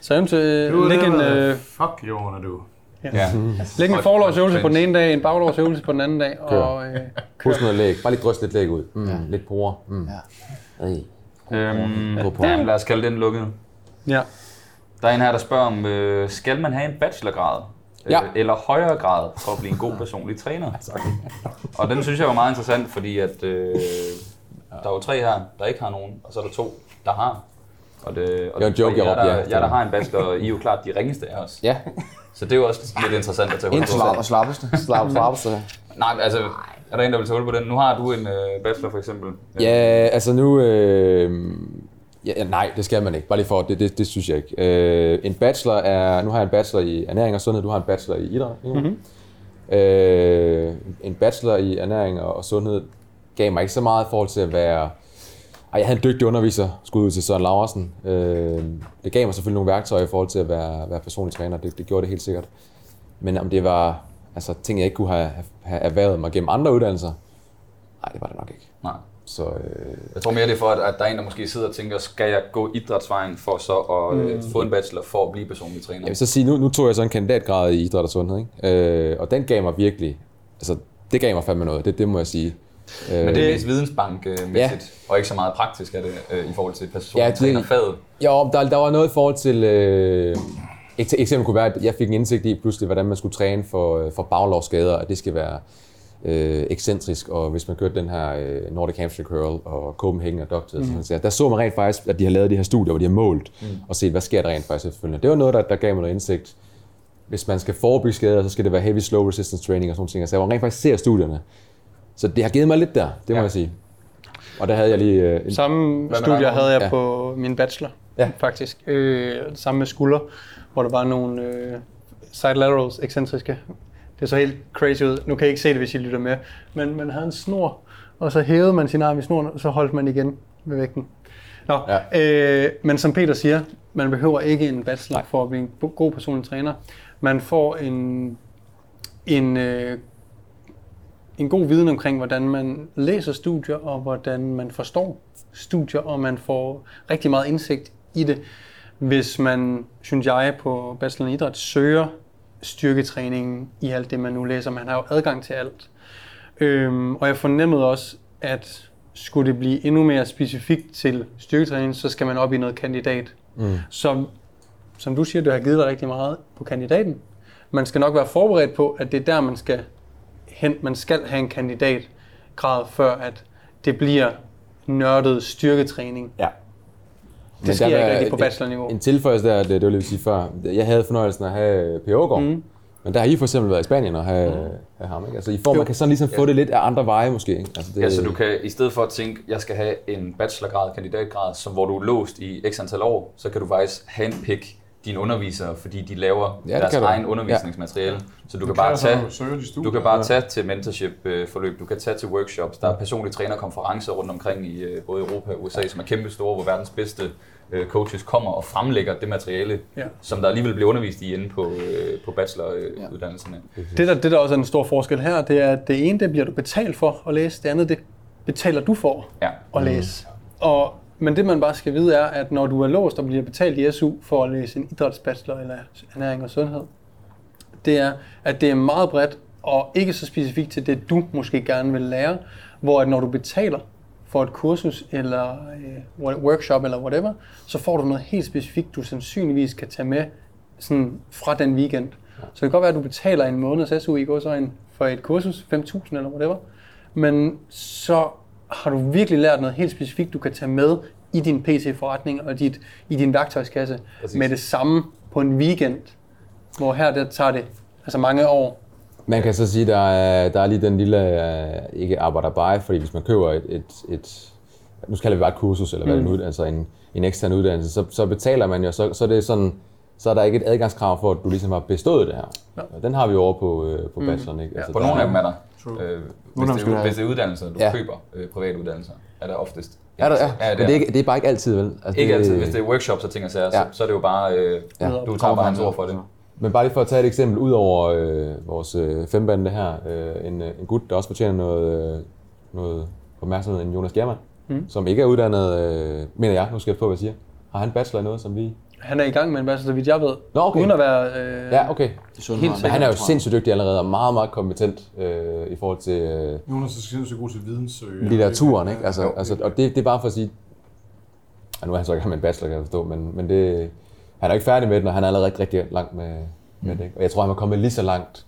[0.02, 2.62] Så eventuelt lægge en, øh, Fuck, Johan, du.
[3.04, 3.32] ja,
[3.78, 6.58] læg en forlovsøvelse på den ene dag, en baglovsøvelse på den anden dag, Kør.
[6.62, 6.96] og øh,
[7.46, 7.96] Husk noget læg.
[8.04, 8.84] Bare lige dryst lidt læg ud.
[8.94, 9.16] Mm, ja.
[9.30, 9.74] Lidt porer.
[9.88, 10.08] Mm.
[10.80, 10.86] Ja.
[10.86, 11.04] Ej.
[11.52, 13.48] øhm, ja, lad os kalde den lukket.
[14.08, 14.22] ja.
[15.06, 17.62] Der er en her, der spørger om, øh, skal man have en bachelorgrad?
[18.06, 18.20] øh, Ja.
[18.36, 20.72] Eller højere grad for at blive en god personlig træner?
[21.80, 23.76] Og den synes jeg var meget interessant, fordi at, øh,
[24.84, 27.12] der er jo tre her, der ikke har nogen, og så er der to, der
[27.14, 27.42] har.
[28.04, 29.44] Og det, og Det var en joke, og jeg råbte, der, ja.
[29.50, 31.60] jer, der har en bachelor, I er jo klart de ringeste af os.
[31.64, 31.78] Ja.
[32.34, 33.92] Så det er jo også lidt interessant at tage hul En på.
[33.92, 34.70] slap og slappeste.
[34.86, 35.50] Slap, slap, så.
[35.96, 36.40] Nej, altså,
[36.92, 37.68] er der en, der vil tage hul på den?
[37.68, 39.32] Nu har du en øh, bachelor for eksempel.
[39.60, 39.70] Ja,
[40.12, 40.60] altså nu...
[40.60, 41.32] Øh,
[42.26, 43.28] ja, ja, nej, det skal man ikke.
[43.28, 44.56] Bare lige for, det, det, det synes jeg ikke.
[44.58, 46.22] Øh, en bachelor er...
[46.22, 48.56] Nu har jeg en bachelor i ernæring og sundhed, du har en bachelor i idræt.
[48.66, 48.80] Ikke?
[48.80, 48.98] Mm-hmm.
[49.78, 52.84] Øh, en bachelor i ernæring og sundhed
[53.36, 54.90] gav mig ikke så meget i forhold til at være...
[55.74, 57.94] Ej, jeg havde en dygtig underviser, skud ud til Søren Laursen.
[58.06, 58.64] Øh,
[59.04, 61.58] det gav mig selvfølgelig nogle værktøjer i forhold til at være, være personlig træner.
[61.58, 62.50] Det, det gjorde det helt sikkert.
[63.20, 65.30] Men om det var altså, ting, jeg ikke kunne have,
[65.62, 67.12] have erhvervet mig gennem andre uddannelser,
[68.04, 68.70] nej, det var det nok ikke.
[68.84, 68.94] Nej.
[69.26, 71.48] Så øh, Jeg tror mere, det er for, at, at der er en, der måske
[71.48, 75.26] sidder og tænker, skal jeg gå idrætsvejen for så at øh, få en bachelor for
[75.26, 76.00] at blive personlig træner?
[76.02, 78.38] jeg vil så sige, nu, nu tog jeg så en kandidatgrad i idræt og sundhed,
[78.38, 78.78] ikke?
[78.78, 80.18] Øh, og den gav mig virkelig,
[80.60, 80.76] altså
[81.12, 82.56] det gav mig fandme noget, det, det må jeg sige.
[83.12, 84.70] Øh, Men det er mest vidensbank-mæssigt, Ja.
[85.10, 87.38] og ikke så meget praktisk af det øh, i forhold til personlig Ja, ja, det-
[87.40, 87.96] trænerfaget.
[88.22, 89.64] Jo, der, der var noget i forhold til...
[89.64, 90.36] Øh,
[90.98, 93.64] et eksempel kunne være, at jeg fik en indsigt i pludselig, hvordan man skulle træne
[93.72, 95.60] for, øh, for baglovsskader, at det skal være
[96.24, 100.88] øh, ekscentrisk, og hvis man kørte den her øh, Nordic Hamstring Curl og Copenhagen Adductors,
[100.88, 101.04] mm.
[101.04, 103.06] så der så man rent faktisk, at de har lavet de her studier, hvor de
[103.06, 103.68] har målt mm.
[103.90, 105.22] og set, hvad sker der rent faktisk efterfølgende.
[105.22, 106.56] Det var noget, der, der gav mig noget indsigt.
[107.28, 110.08] Hvis man skal forebygge skader, så skal det være heavy slow resistance training og sådan
[110.08, 110.30] ting.
[110.30, 111.40] Så jeg var rent faktisk ser studierne.
[112.16, 113.42] Så det har givet mig lidt der, det må Ja.
[113.42, 113.72] jeg sige.
[114.60, 115.22] Og der havde jeg lige...
[115.22, 116.90] Øh, en, Samme med studie dig, havde jeg Ja.
[116.90, 118.30] på min bachelor, Ja.
[118.38, 118.78] faktisk.
[118.88, 120.20] Øh, sammen med skulder,
[120.74, 121.74] hvor der var nogle øh,
[122.32, 123.58] side laterals, ekscentriske.
[124.20, 125.18] Det så helt crazy ud.
[125.26, 126.38] Nu kan I ikke se det, hvis I lytter med.
[126.74, 127.80] Men man havde en snor,
[128.20, 131.08] og så hævede man sin arm i snoren, og så holdt man igen ved vægten.
[131.68, 132.66] Nå, ja.
[132.66, 133.62] øh, men som Peter siger,
[133.94, 136.74] man behøver ikke en bachelor for at blive en god personlig træner.
[137.20, 138.38] Man får en,
[139.26, 139.98] en, øh,
[141.38, 145.22] en god viden omkring, hvordan man læser studier, og hvordan man forstår
[145.54, 148.42] studier, og man får rigtig meget indsigt i det,
[148.98, 152.08] hvis man, synes jeg, på Bachelor i Idræt søger
[152.66, 154.72] styrketræningen i alt det, man nu læser.
[154.72, 155.90] Man har jo adgang til alt.
[156.60, 162.10] Øhm, og jeg fornemmede også, at skulle det blive endnu mere specifikt til styrketræning, så
[162.10, 163.34] skal man op i noget kandidat.
[163.56, 163.78] Mm.
[163.90, 164.28] Som,
[164.98, 167.22] som du siger, det har givet dig rigtig meget på kandidaten.
[167.72, 169.84] Man skal nok være forberedt på, at det er der, man skal
[170.48, 170.76] hen.
[170.82, 173.44] Man skal have en kandidatgrad, før at
[173.86, 174.32] det bliver
[174.86, 176.32] nørdet styrketræning.
[176.40, 176.48] Ja.
[177.66, 178.88] Det sker ikke rigtig på bachelorniveau.
[178.88, 180.48] En tilføjelse der, det, det var lige sige før.
[180.64, 182.08] Jeg havde fornøjelsen at have P.
[182.08, 182.42] Aagaard.
[182.42, 182.64] Mm.
[183.04, 184.56] Men der har I for eksempel været i Spanien og have, mm.
[184.98, 185.36] have ham, ikke?
[185.36, 187.70] Altså I får, man kan sådan ligesom få det lidt af andre veje måske, ikke?
[187.78, 190.34] Altså, det, Ja, så du kan i stedet for at tænke, jeg skal have en
[190.38, 194.04] bachelorgrad, kandidatgrad, som, hvor du er låst i x antal år, så kan du faktisk
[194.08, 194.66] handpick
[195.06, 197.08] dine undervisere, fordi de laver Ja, ja, det deres kan du.
[197.08, 198.14] egen undervisningsmateriale.
[198.16, 198.20] Ja.
[198.48, 199.20] Så du kan kan bare tage,
[199.84, 204.12] du kan bare tage til mentorship-forløb, du kan tage til workshops, der er personlige trænerkonferencer
[204.14, 207.24] rundt omkring i øh, både Europa og USA, som er kæmpe store, hvor verdens bedste
[207.72, 210.04] øh, coaches kommer og fremlægger det materiale, Ja.
[210.22, 213.62] som der alligevel bliver undervist i inde på, øh, på bacheloruddannelserne.
[213.98, 216.20] Det der, det der også er en stor forskel her, det er, at det ene,
[216.20, 218.00] det bliver du betalt for at læse, det andet, det
[218.46, 219.50] betaler du for Ja.
[219.76, 220.28] at læse.
[220.60, 223.44] Og, men det man bare skal vide er, at når du er låst og bliver
[223.44, 225.76] betalt i SU for at læse en idrætsbachelor eller
[226.16, 226.82] ernæring og sundhed,
[227.86, 228.12] det er,
[228.44, 232.02] at det er meget bredt og ikke så specifikt til det, du måske gerne vil
[232.02, 232.38] lære,
[232.80, 233.80] hvor at når du betaler
[234.36, 235.52] for et kursus eller
[236.22, 237.34] øh, workshop eller whatever,
[237.68, 240.26] så får du noget helt specifikt, du sandsynligvis kan tage med
[240.80, 242.08] sådan fra den weekend.
[242.40, 244.74] Så det kan godt være, at du betaler en måneds SU i går så en
[244.92, 246.56] for et kursus, 5.000 eller whatever,
[247.14, 248.28] men så
[248.72, 250.98] har du virkelig lært noget helt specifikt, du kan tage med
[251.34, 254.38] i din PC-forretning og dit, i din værktøjskasse Præcis.
[254.38, 256.02] med det samme på en weekend,
[256.78, 257.66] hvor her der tager det
[258.06, 258.85] altså mange år.
[259.28, 262.82] Man kan så sige, der er, der er lige den lille, øh, ikke arbejder bare,
[262.82, 264.52] fordi hvis man køber et, et, et
[265.08, 266.24] nu skal det bare et kursus, eller hvad mm.
[266.26, 269.28] det nu er, altså en, en ekstern uddannelse, så, så betaler man jo, så, så,
[269.28, 269.74] det er sådan,
[270.18, 272.52] så er der ikke et adgangskrav for, at du ligesom har bestået det her.
[272.78, 272.82] Ja.
[273.08, 274.78] Den har vi jo over på, øh, på bacheloren, ikke?
[274.78, 275.52] Altså, På nogle af er- dem er der.
[276.02, 276.20] Øh,
[276.56, 277.92] hvis, det skal er, have- hvis det er uddannelser, du Ja.
[277.92, 280.00] køber, øh, private uddannelser, er der oftest.
[280.18, 280.52] Er der, ja.
[280.70, 281.92] Ja, Men det er, ikke, det er bare ikke altid, vel?
[282.06, 282.58] Altså, Ikke det, altid.
[282.58, 283.72] Hvis det er workshops og ting og sager, Ja.
[283.72, 285.10] så, så er det jo bare, øh, Ja.
[285.10, 286.18] du tager bare hans ord for det.
[286.60, 289.94] Men bare lige for at tage et eksempel, ud over øh, vores øh, fembande her,
[290.08, 292.24] øh, en, øh, en gut, der også fortjener noget, øh,
[292.74, 293.08] noget
[293.42, 294.86] opmærksomhed, en Jonas Germann, mm.
[294.88, 297.34] som ikke er uddannet, øh, mener jeg, nu skal jeg på, hvad jeg siger.
[297.72, 298.74] Har han bachelor i noget, som vi...
[299.00, 300.36] Han er i gang med en bachelor, så vidt jeg ved.
[300.54, 300.80] Nå, okay.
[300.80, 301.28] Uden at være...
[301.28, 302.10] Øh, Ja, okay.
[302.50, 305.98] Helt Men han er jo sindssygt dygtig allerede, og meget, meget kompetent øh, i forhold
[305.98, 308.30] til øh, Jonas er sindssygt god til videnssøge.
[308.30, 309.06] litteraturen, ikke?
[309.06, 310.52] Altså, altså, og det, det er bare for at sige...
[311.82, 313.90] Ja, nu er han så ikke med en bachelor, kan jeg forstå, men, men det,
[314.46, 316.46] han er ikke færdig med den, og han er allerede rigtig, rigtig langt med,
[316.82, 317.04] med det.
[317.04, 317.18] Ikke?
[317.18, 318.46] Og jeg tror, han var kommet lige så langt,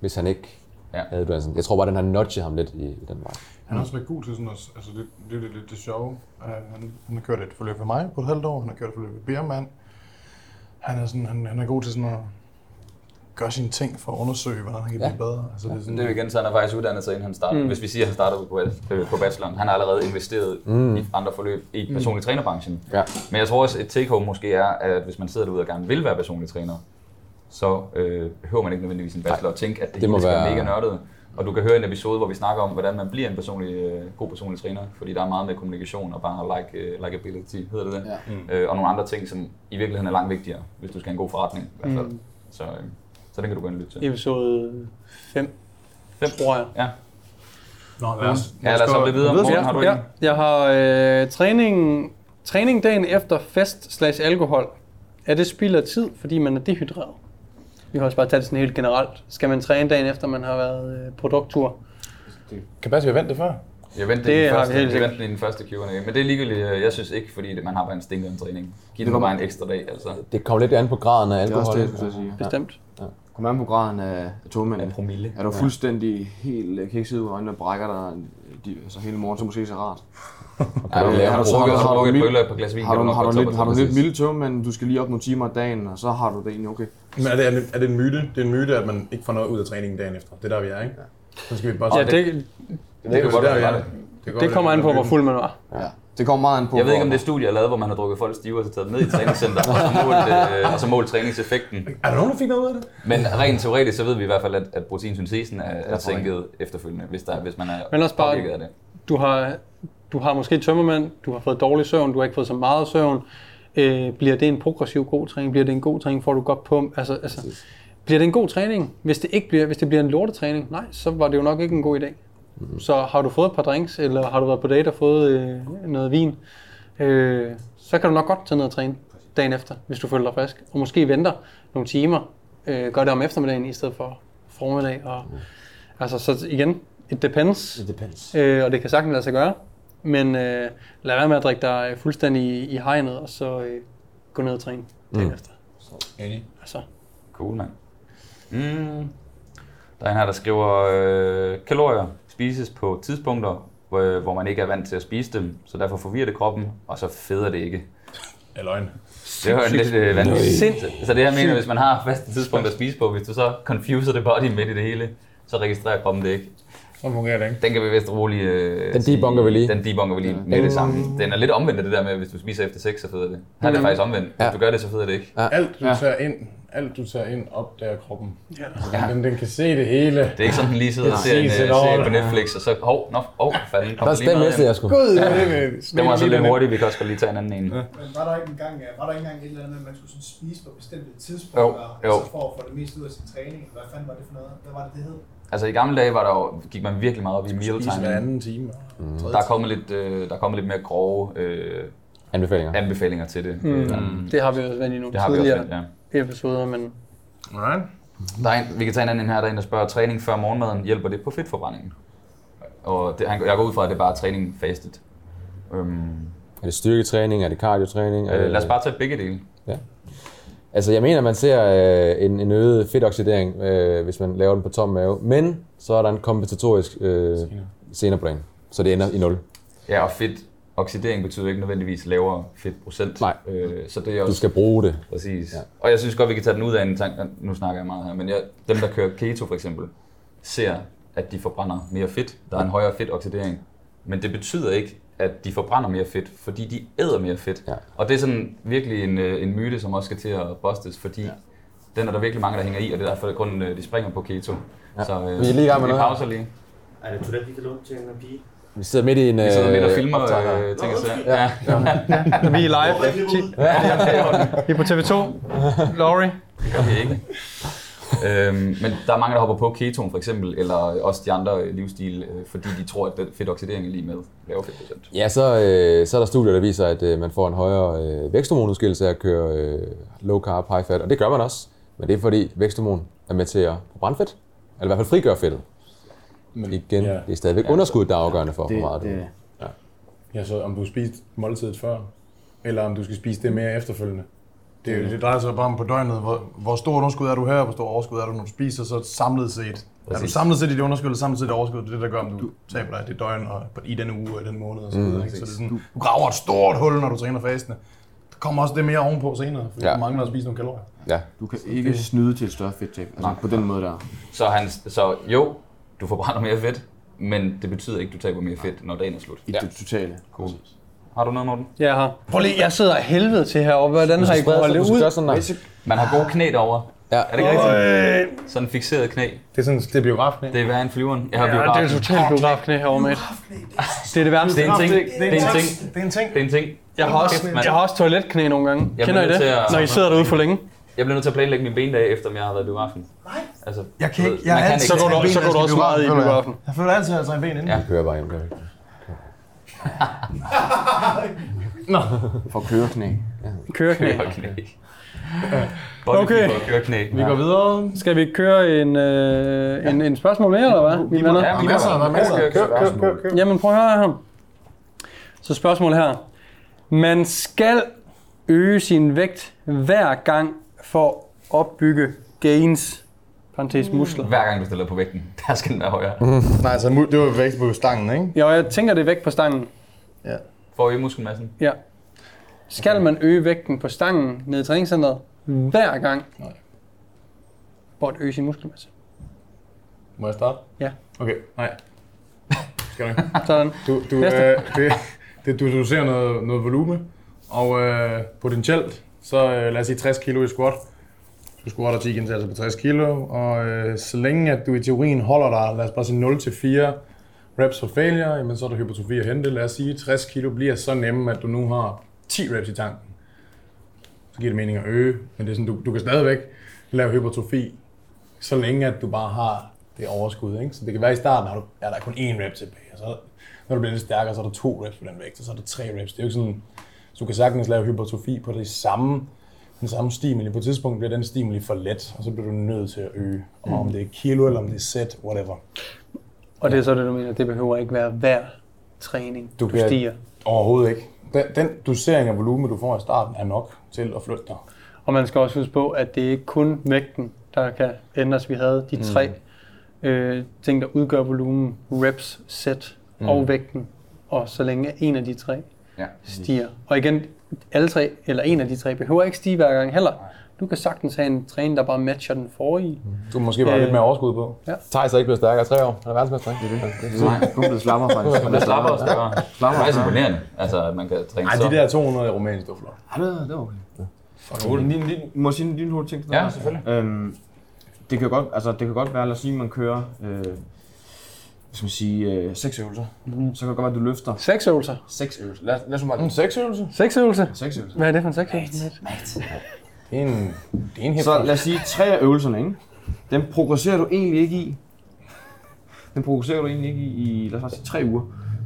[0.00, 0.56] hvis han ikke
[0.94, 1.02] Ja.
[1.08, 1.56] havde uddannelsen.
[1.56, 3.32] Jeg tror bare, den har nudget ham lidt i, i den vej.
[3.66, 5.78] Han har også været god til sådan noget, altså det, det er lidt det, det
[5.78, 6.08] sjove.
[6.38, 8.76] Uh, han, han har kørt et forløb for mig på et halvt år, han har
[8.76, 9.68] kørt et forløb med Biermann.
[10.78, 12.18] Han er, sådan, han, han er god til sådan at
[13.40, 15.16] gøre sine ting for at undersøge, hvordan han kan blive Ja.
[15.16, 15.44] bedre.
[15.52, 17.24] Altså, det er sådan, Det er jo igen, så han har faktisk uddannet sig, inden
[17.24, 17.62] han startede.
[17.62, 17.66] Mm.
[17.68, 20.96] Hvis vi siger, at han startede på, øh, på bacheloren, han har allerede investeret mm.
[20.96, 22.80] i andre forløb i personlig trænerbranchen.
[22.92, 23.02] Ja.
[23.30, 25.86] Men jeg tror også, et take-home måske er, at hvis man sidder derude og gerne
[25.86, 26.74] vil være personlig træner,
[27.50, 30.30] så øh, behøver man ikke nødvendigvis en bachelor og tænke, at det, det må skal
[30.30, 30.98] være mega nørdet.
[31.36, 33.74] Og du kan høre en episode, hvor vi snakker om, hvordan man bliver en personlig,
[33.74, 37.56] øh, god personlig træner, fordi der er meget med kommunikation og bare like, uh, likability,
[37.70, 38.16] hedder det det, Ja.
[38.34, 38.50] mm.
[38.52, 39.38] øh, og nogle andre ting, som
[39.70, 42.06] i virkeligheden er langt vigtigere, hvis du skal have en god forretning i hvert fald.
[42.06, 42.20] Mm.
[42.50, 42.68] Så, øh,
[43.40, 44.08] så den kan du gå ind og lytte til.
[44.08, 44.72] Episode
[45.32, 45.48] 5,
[46.20, 46.28] Fem.
[46.38, 46.64] tror jeg.
[46.76, 46.86] Ja,
[48.00, 49.34] Nå, lad os, ja lad os hoppe videre.
[49.34, 49.98] Morten, har du ja, en?
[50.20, 50.66] jeg har
[51.22, 52.12] øh, træning,
[52.44, 54.68] træning dagen efter fest slash alkohol.
[55.26, 57.14] Er det spild af tid, fordi man er dehydreret?
[57.92, 59.24] Vi kan også bare tage det sådan helt generelt.
[59.28, 61.76] Skal man træne dagen efter, man har været øh, produkttur?
[62.82, 63.52] Kan passe, vi har vendt det før.
[63.98, 66.20] Jeg ventede Det det den har første, vi helt i den første Q&A, men det
[66.20, 66.60] er ligegyldigt.
[66.82, 68.74] Jeg synes ikke, fordi det, man har bare en stinkende træning.
[68.94, 70.08] Giv det bare en ekstra dag, altså.
[70.32, 71.86] Det kommer lidt an på graden af Det er også alkohol.
[71.86, 72.34] det, jeg skulle sige.
[72.38, 72.78] Bestemt.
[73.40, 74.82] Kom an på graden af, af togmænd.
[74.82, 75.32] Af promille.
[75.36, 78.22] Er du fuldstændig helt øh, kikset ud af øjnene og brækker dig
[78.64, 80.02] de, altså hele morgen, så måske så rart.
[80.94, 82.84] Ja, du- jeg har har du- drukket, har har du mild- bøller på glas vin.
[82.84, 85.00] Har du, det har du lidt, har du lidt mildt tøv, men du skal lige
[85.00, 86.86] op nogle timer om dagen, og så har du det egentlig okay.
[87.16, 88.16] Men er det, er, det, er det en myte?
[88.34, 90.32] Det er en myte, at man ikke får noget ud af træningen dagen efter.
[90.42, 90.94] Det er der, vi er, ikke?
[91.36, 92.44] Så skal vi bare Ja, det,
[93.12, 93.76] Det godt der, vi være er.
[93.76, 93.84] det.
[94.24, 95.56] kan godt det være, kommer an på, hvor fuld man var.
[95.72, 95.78] Ja.
[96.20, 97.88] Det kommer meget an på, Jeg ved ikke, om det studie er lavet, hvor man
[97.88, 100.16] har drukket folk stive og så taget dem ned i træningscenter, og så målt,
[100.66, 101.88] øh, og så målt træningseffekten.
[102.04, 102.84] Er der nogen, der fik noget ud af det?
[103.06, 106.44] Men rent teoretisk, så ved vi i hvert fald, at, at proteinsyntesen er, er sænket
[106.60, 108.68] efterfølgende, hvis, der, hvis man er Men også bare- af det.
[109.08, 109.52] du har,
[110.12, 112.88] du har måske tømmermand, du har fået dårlig søvn, du har ikke fået så meget
[112.88, 113.20] søvn.
[113.76, 115.52] Øh, bliver det en progressiv god træning?
[115.52, 116.24] Bliver det en god træning?
[116.24, 116.98] Får du godt pump?
[116.98, 117.40] Altså, altså,
[118.04, 118.94] bliver det en god træning?
[119.02, 121.60] Hvis det ikke bliver, hvis det bliver en lortetræning, nej, så var det jo nok
[121.60, 122.06] ikke en god idé.
[122.78, 125.30] Så har du fået et par drinks, eller har du været på date og fået
[125.30, 126.36] øh, noget vin,
[126.98, 128.94] øh, så kan du nok godt tage ned og træne
[129.36, 130.62] dagen efter, hvis du føler dig frisk.
[130.72, 131.32] Og måske venter
[131.74, 132.30] nogle timer,
[132.66, 134.18] øh, gør det om eftermiddagen i stedet for
[134.48, 135.00] formiddag.
[135.04, 135.24] Og,
[136.02, 138.34] Altså, så igen, it depends, It depends.
[138.34, 139.54] øh, og det kan sagtens lade sig gøre.
[140.02, 140.70] Men øh,
[141.02, 143.80] lad være med at drikke dig fuldstændig i, i hegnet, og så øh,
[144.34, 144.82] gå ned og træne
[145.14, 145.34] dagen Mm.
[145.34, 145.50] efter.
[146.18, 146.44] Enig.
[146.60, 146.78] Altså,
[147.32, 147.68] Cool, mand.
[148.50, 149.08] Mm.
[150.00, 152.06] Der er en her, der skriver, øh, kalorier
[152.40, 155.96] spises på tidspunkter, hvor, hvor man ikke er vant til at spise dem, så derfor
[155.96, 157.82] forvirrer det kroppen, og så feder det ikke.
[158.54, 158.90] Er løgn.
[159.44, 160.84] Det var jo lidt øh, vanvittigt.
[161.04, 163.52] Så det her mener, hvis man har faste tidspunkter at spise på, hvis du så
[163.64, 165.08] confuser det body midt i det hele,
[165.46, 166.44] så registrerer kroppen det ikke.
[166.94, 167.58] Så fungerer det ikke.
[167.62, 169.68] Den kan vi vist roligt øh, Den debunker vi lige.
[169.68, 171.04] Den debunker vi lige med det samme.
[171.18, 173.10] Den er lidt omvendt af det der med, at hvis du spiser efter 6, så
[173.10, 173.38] feder det.
[173.62, 174.26] Her er det faktisk omvendt.
[174.26, 174.50] Hvis Ja.
[174.52, 175.32] du gør det, så feder det ikke.
[175.36, 175.94] Alt du Ja.
[176.00, 176.34] tager ind,
[176.72, 178.36] alt du tager ind, opdager kroppen.
[178.58, 178.64] Ja.
[178.92, 179.12] Ja.
[179.14, 180.20] Den, den kan se det hele.
[180.20, 182.60] Det er ikke sådan, den lige sidder og ser en øh, serie på Netflix, og
[182.60, 184.66] så, hov, nå, hov, fanden, kom Der der lige næste, hjem.
[184.66, 184.96] jeg skulle.
[184.96, 185.68] Gud, ja.
[185.68, 187.62] det Den var så lidt hurtigt, vi kan også godt lige tage en anden en.
[187.62, 189.94] Men var der ikke engang, var der ikke engang et eller andet, med, at man
[189.98, 191.62] skulle sådan spise på bestemte tidspunkter,
[192.04, 192.14] Jo, jo.
[192.16, 193.60] Altså for at få det mest ud af sin træning?
[193.72, 194.50] Hvad fanden var det for noget?
[194.64, 195.18] Hvad var det, det hed?
[195.52, 198.00] Altså i gamle dage var der jo, gik man virkelig meget op i meal Spise
[198.00, 198.70] hver anden time.
[199.32, 201.84] Der er kommet lidt, øh, der er kommet lidt mere grove øh,
[202.32, 202.72] Anbefalinger.
[202.74, 203.64] anbefalinger til det.
[203.64, 203.70] Mm.
[203.70, 204.28] Mm.
[204.30, 205.80] det har vi også været i nogle Det har vi også, ja.
[206.18, 206.92] Episoder, men
[207.54, 207.82] Right.
[208.42, 209.86] Der er en, vi kan tage en anden en her, der er en, der spørger,
[209.86, 211.92] træning før morgenmaden, hjælper det på fedtforbrændingen?
[212.84, 215.00] Og det, jeg går ud fra, at det er bare træning fastet.
[215.74, 216.10] Øhm,
[216.62, 217.44] Er det styrketræning?
[217.44, 218.28] Er det cardiotræning?
[218.30, 219.40] Øh, lad os bare tage begge dele.
[220.72, 224.62] Altså, jeg mener, man ser øh, en, en øget fedtoxidering, øh, hvis man laver den
[224.62, 225.18] på tom mave.
[225.22, 227.38] Men så er der en kompensatorisk øh,
[227.92, 228.40] senere på dagen.
[228.70, 229.38] Så det ender i 0.
[229.88, 230.40] Ja, og fedt
[230.80, 233.20] oxidering betyder ikke nødvendigvis lavere fedtprocent.
[233.20, 233.36] Nej.
[233.48, 234.98] Øh, så det er Du også skal bruge det.
[235.10, 235.52] præcis.
[235.54, 235.58] Ja.
[235.80, 237.12] Og jeg synes godt, vi kan tage den ud af en tank.
[237.40, 239.86] Nu snakker jeg meget her, men jeg, dem, der kører keto for eksempel,
[240.42, 240.76] ser,
[241.16, 242.36] at de forbrænder mere fedt.
[242.50, 243.58] Der er en højere fedtoxidering.
[244.04, 247.64] Men det betyder ikke, at de forbrænder mere fedt, fordi de æder mere fedt.
[247.68, 247.74] Ja.
[247.96, 250.98] Og det er sådan virkelig en, øh, en myte, som også skal til at bustes,
[250.98, 251.30] fordi ja.
[251.96, 253.82] den er der virkelig mange, der hænger i, og det er derfor, grunden, øh, de
[253.82, 254.52] springer på keto.
[254.98, 255.04] Ja.
[255.04, 256.08] Så øh, Vi er lige i gang med vi noget her.
[256.08, 256.48] pauser lige.
[257.04, 258.40] Er det toilet, vi kan låne til en pige?
[258.80, 260.58] Vi sidder midt i en Vi sidder midt og filmer optag her.
[260.70, 261.42] øh, ting og sager.
[261.42, 261.50] Ja.
[262.58, 262.94] vi er live.
[264.66, 265.14] Vi er på TV2.
[265.98, 266.32] Laurie.
[266.64, 267.20] Det gør vi ikke.
[268.48, 271.60] øhm, men der er mange, der hopper på ketoen for eksempel, eller også de andre
[271.62, 274.14] øh, livsstil, øh, fordi de tror, at den fedtoxidering er lige med
[274.48, 275.08] lavere fedtprocent.
[275.14, 278.02] Ja, så, øh, så er der studier, der viser, at øh, man får en højere
[278.02, 279.78] øh, væksthormonudskillelse af at køre øh,
[280.20, 281.66] low carb, high fat, og det gør man også.
[281.98, 284.36] Men det er fordi væksthormon er med til at brænde fedt,
[284.80, 285.60] eller i hvert fald frigøre fedtet.
[286.54, 287.12] Men, Igen, Ja.
[287.12, 289.06] det er stadigvæk underskud, der er afgørende for, hvor meget du...
[289.08, 289.24] det,
[290.34, 291.98] Ja, så om du spiste måltidet før,
[292.64, 294.22] eller om du skal spise det mere efterfølgende.
[294.84, 295.08] Det, mm.
[295.10, 297.72] det drejer sig bare om på døgnet, hvor, hvor stor underskud er du her, hvor
[297.72, 299.66] stor overskud er du, når du spiser, så samlet set.
[299.66, 299.72] Er
[300.08, 300.32] du Præcis.
[300.32, 302.08] samlet set i det underskud, eller samlet set i det overskud, det er det, der
[302.08, 304.58] gør, om du taber dig det døgn og på- i den uge og i den
[304.58, 305.24] måned og så videre.
[305.26, 305.30] ikke?
[305.38, 307.76] Så det er sådan, du graver et stort hul, når du træner fastende.
[308.30, 309.90] Der kommer også det mere ovenpå senere, fordi Ja.
[309.90, 309.94] ja.
[309.96, 310.80] du mangler at spise nogle kalorier.
[311.08, 313.08] Ja, du kan ikke snyde til et større fedttab.
[313.16, 314.02] Altså på den måde der.
[314.32, 315.54] Så, han, så jo,
[316.00, 316.82] du forbrænder mere fedt,
[317.18, 319.38] men det betyder ikke, at du taber mere fedt, når dagen er slut.
[319.46, 320.14] I det totale.
[320.32, 320.50] Cool.
[321.16, 321.66] Har du noget, Morten?
[321.78, 322.12] Jeg har.
[322.30, 323.96] Prøv lige, jeg sidder af helvede til heroppe.
[323.96, 325.10] Hvordan har I kunnet holde det ud?
[325.10, 325.54] sådan der.
[325.84, 326.82] Man har gode knæ derovre.
[327.12, 327.16] Ja.
[327.16, 328.50] Er det ikke rigtigt?
[328.50, 329.22] Sådan en fixeret knæ.
[329.22, 330.48] Det er sådan, det er biografknæ.
[330.52, 331.28] Det er værre end flyveren.
[331.32, 333.20] Jeg har Ja, det er totalt biografknæ herovre, mate.
[334.14, 334.56] Det er det værste.
[334.62, 334.92] Det er en ting.
[335.18, 335.94] Det er en ting.
[335.94, 336.34] Det er en ting.
[336.34, 336.66] Det er en ting.
[336.98, 338.88] Jeg har også, jeg har også toiletknæ nogle gange.
[338.98, 339.34] Jeg Kender I det?
[339.34, 340.58] at- Når I sidder derude for længe.
[340.96, 343.06] Jeg bliver nødt til at planlægge mine bendag, efter om jeg har været i biografen.
[343.24, 343.34] Nej.
[343.66, 345.58] Altså, Jeg kan ikke, jeg man er kan altid Så går du, så går du
[345.58, 346.54] også meget i biografen.
[346.66, 347.68] Jeg føler altid, at jeg en ben inden.
[347.68, 347.74] Ja.
[347.74, 348.28] Jeg kører bare hjem.
[348.28, 348.56] gør ikke?
[352.50, 353.08] For køreknæ.
[353.74, 354.12] Køreknæ.
[354.16, 354.48] Køreknæ.
[356.06, 356.48] Okay.
[357.12, 357.90] Vi går videre.
[357.94, 361.40] Skal vi køre en, øh, en, en spørgsmål mere, eller hvad, mine venner?
[361.40, 362.50] Ja, Der er masser, der er masser.
[362.52, 363.30] Kør, kør, kør.
[363.36, 364.22] Jamen prøv at høre her.
[365.42, 366.14] Så spørgsmålet her.
[366.90, 367.82] Man skal
[368.48, 370.50] øge sin vægt hver gang
[370.84, 371.14] for at
[371.50, 372.08] opbygge
[372.40, 373.04] gains,
[373.60, 374.24] parentes muskler.
[374.24, 376.42] Hver gang du stiller på vægten, der skal den være højere.
[376.62, 378.32] Nej, så det var vægt på stangen, ikke?
[378.36, 379.68] Ja, jeg tænker det er vægt på stangen.
[380.76, 381.50] For at øge muskelmassen.
[381.60, 381.70] Ja.
[382.68, 386.52] Skal man øge vægten på stangen ned i træningscenteret hver gang Nej.
[387.98, 388.88] for at øge sin muskelmasse?
[390.18, 390.58] Må jeg starte?
[390.80, 390.90] Ja.
[391.18, 391.74] Okay, nej.
[392.92, 393.22] Skal du ikke?
[393.46, 393.70] Sådan.
[393.86, 394.38] Du, du, Næste.
[394.44, 394.92] øh, det,
[395.44, 397.00] det, du, du ser noget, noget volume,
[397.50, 400.74] og øh, potentielt, så øh, lad os sige 60 kilo i squat.
[401.64, 405.20] Du squatter 10 gentagelser på 60 kilo, og øh, så længe at du i teorien
[405.20, 406.94] holder dig, lad os bare sige 0 til 4
[407.58, 409.50] reps for failure, jamen så er der hypotrofi at hente.
[409.50, 412.68] Lad os sige, at 60 kilo bliver så nemme, at du nu har 10 reps
[412.68, 413.08] i tanken.
[414.32, 416.38] Så giver det mening at øge, men det er sådan, du, du kan stadigvæk
[416.90, 417.74] lave hypertrofi,
[418.40, 420.60] så længe at du bare har det overskud.
[420.60, 420.74] Ikke?
[420.74, 422.98] Så det kan være i starten, har du, er der kun én rep tilbage, og
[422.98, 423.16] så
[423.68, 425.52] når du bliver lidt stærkere, så er der to reps på den vægt, og så
[425.52, 426.12] er der tre reps.
[426.12, 426.62] Det er jo ikke sådan,
[427.12, 429.26] så du kan sagtens lave hypertrofi på det samme,
[429.80, 430.50] den samme stimuli.
[430.50, 433.08] På et tidspunkt bliver den stimuli for let, og så bliver du nødt til at
[433.14, 433.44] øge.
[433.62, 435.56] Og om det er kilo, eller om det er sæt, whatever.
[436.60, 438.40] Og det er så det, du mener, det behøver ikke være hver
[439.00, 440.12] træning, du, du kan- stiger.
[440.44, 441.08] Overhovedet ikke.
[441.32, 444.56] Den, den dosering af volumen, du får i starten, er nok til at flytte dig.
[445.04, 448.48] Og man skal også huske på, at det er ikke kun vægten, der kan ændres.
[448.50, 449.30] Vi havde de tre
[450.02, 453.88] øh, ting, der udgør volumen, reps, set og vægten.
[454.28, 455.62] Og så længe en af de tre
[455.98, 456.06] Ja.
[456.24, 456.68] stiger.
[456.86, 457.22] Og igen,
[457.72, 460.12] alle tre, eller en af de tre, behøver ikke stige hver gang heller.
[460.60, 463.00] Du kan sagtens have en træning, der bare matcher den forrige.
[463.32, 463.80] Du kan måske bare Øh.
[463.80, 464.56] lidt mere overskud på.
[464.90, 466.00] Thijs er ikke blevet stærkere i tre år.
[466.02, 466.74] Han er verdensmester, ikke?
[466.74, 467.20] Det er det.
[467.40, 468.44] Nej, kun blevet slapper faktisk.
[468.44, 469.30] Men det slapper også større.
[469.30, 471.68] Det er faktisk imponerende, altså, at man kan træne Nej, så.
[471.68, 472.94] de der 200 i det var flot.
[473.18, 474.78] Ja, det, det var okay.
[474.78, 476.88] Din, din, din, må jeg sige din hurtige ting til Ja, selvfølgelig.
[476.88, 477.36] Øhm,
[478.10, 480.44] det kan godt, altså det kan godt være, lad os sige, at man kører, øh,
[481.72, 483.04] skal man sige, øh, seks øvelser.
[483.26, 483.54] Mm.
[483.54, 484.96] Så kan det godt være, at du løfter Seks øvelser.
[485.08, 485.64] seks øvelser.
[485.64, 486.88] Lad, lad os bare En seksøvelse?
[486.92, 487.46] Seks øvelser?
[487.54, 487.98] seks øvelser.
[487.98, 488.90] Hvad er det for en seks øvelser?
[490.10, 490.54] Det er en,
[490.96, 492.74] det er en Så lad os sige, tre af øvelserne, ikke?
[493.30, 494.76] Dem progresserer du egentlig ikke i.
[496.14, 498.22] Den progresserer du egentlig ikke i, i lad os bare sige, tre uger.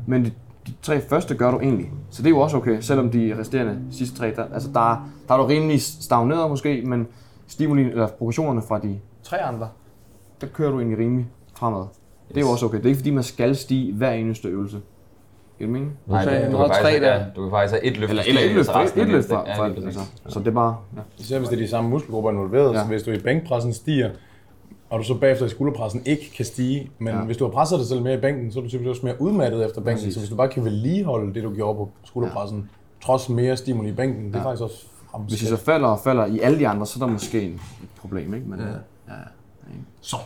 [0.07, 0.33] Men de,
[0.67, 1.91] de tre første gør du egentlig.
[2.11, 5.35] Så det er jo også okay, selvom de resterende sidste tre, der, altså der, der
[5.35, 7.07] er du rimelig stagneret måske, men
[7.47, 9.69] stimuli, eller progressionerne fra de tre andre,
[10.41, 11.85] der kører du egentlig rimelig fremad.
[12.35, 12.77] Det er jo også okay.
[12.79, 14.81] Det er ikke fordi, man skal stige hver eneste øvelse.
[15.59, 15.93] Det mening?
[16.07, 17.15] Nej, det, du du, har kan tre faktisk, der.
[17.15, 18.11] ja, du kan faktisk have et løft.
[18.11, 20.77] Eller, eller et løft, et af løft fra, ja, altså, Så det er bare...
[20.97, 21.01] Ja.
[21.19, 22.73] Især hvis det er de samme muskelgrupper involveret.
[22.73, 22.79] Ja.
[22.79, 22.83] Ja.
[22.83, 24.11] Så hvis du i bænkpressen stiger,
[24.91, 27.19] og du så bagefter i skulderpressen ikke kan stige, men ja.
[27.19, 27.25] Ja.
[27.25, 29.21] hvis du har presset dig selv mere i bænken, så er du typisk også mere
[29.21, 30.01] udmattet efter bænken.
[30.01, 30.15] Præcis.
[30.15, 33.07] Så hvis du bare kan vedligeholde det, du gjorde på skulderpressen, ja.
[33.07, 34.45] trods mere stimuli i bænken, det er Ja.
[34.45, 34.87] faktisk også
[35.29, 37.59] Hvis I så falder og falder i alle de andre, så er der måske et
[38.01, 38.47] problem, ikke?
[38.49, 38.67] Men, ja.
[38.67, 39.21] Ja.
[40.01, 40.17] Så.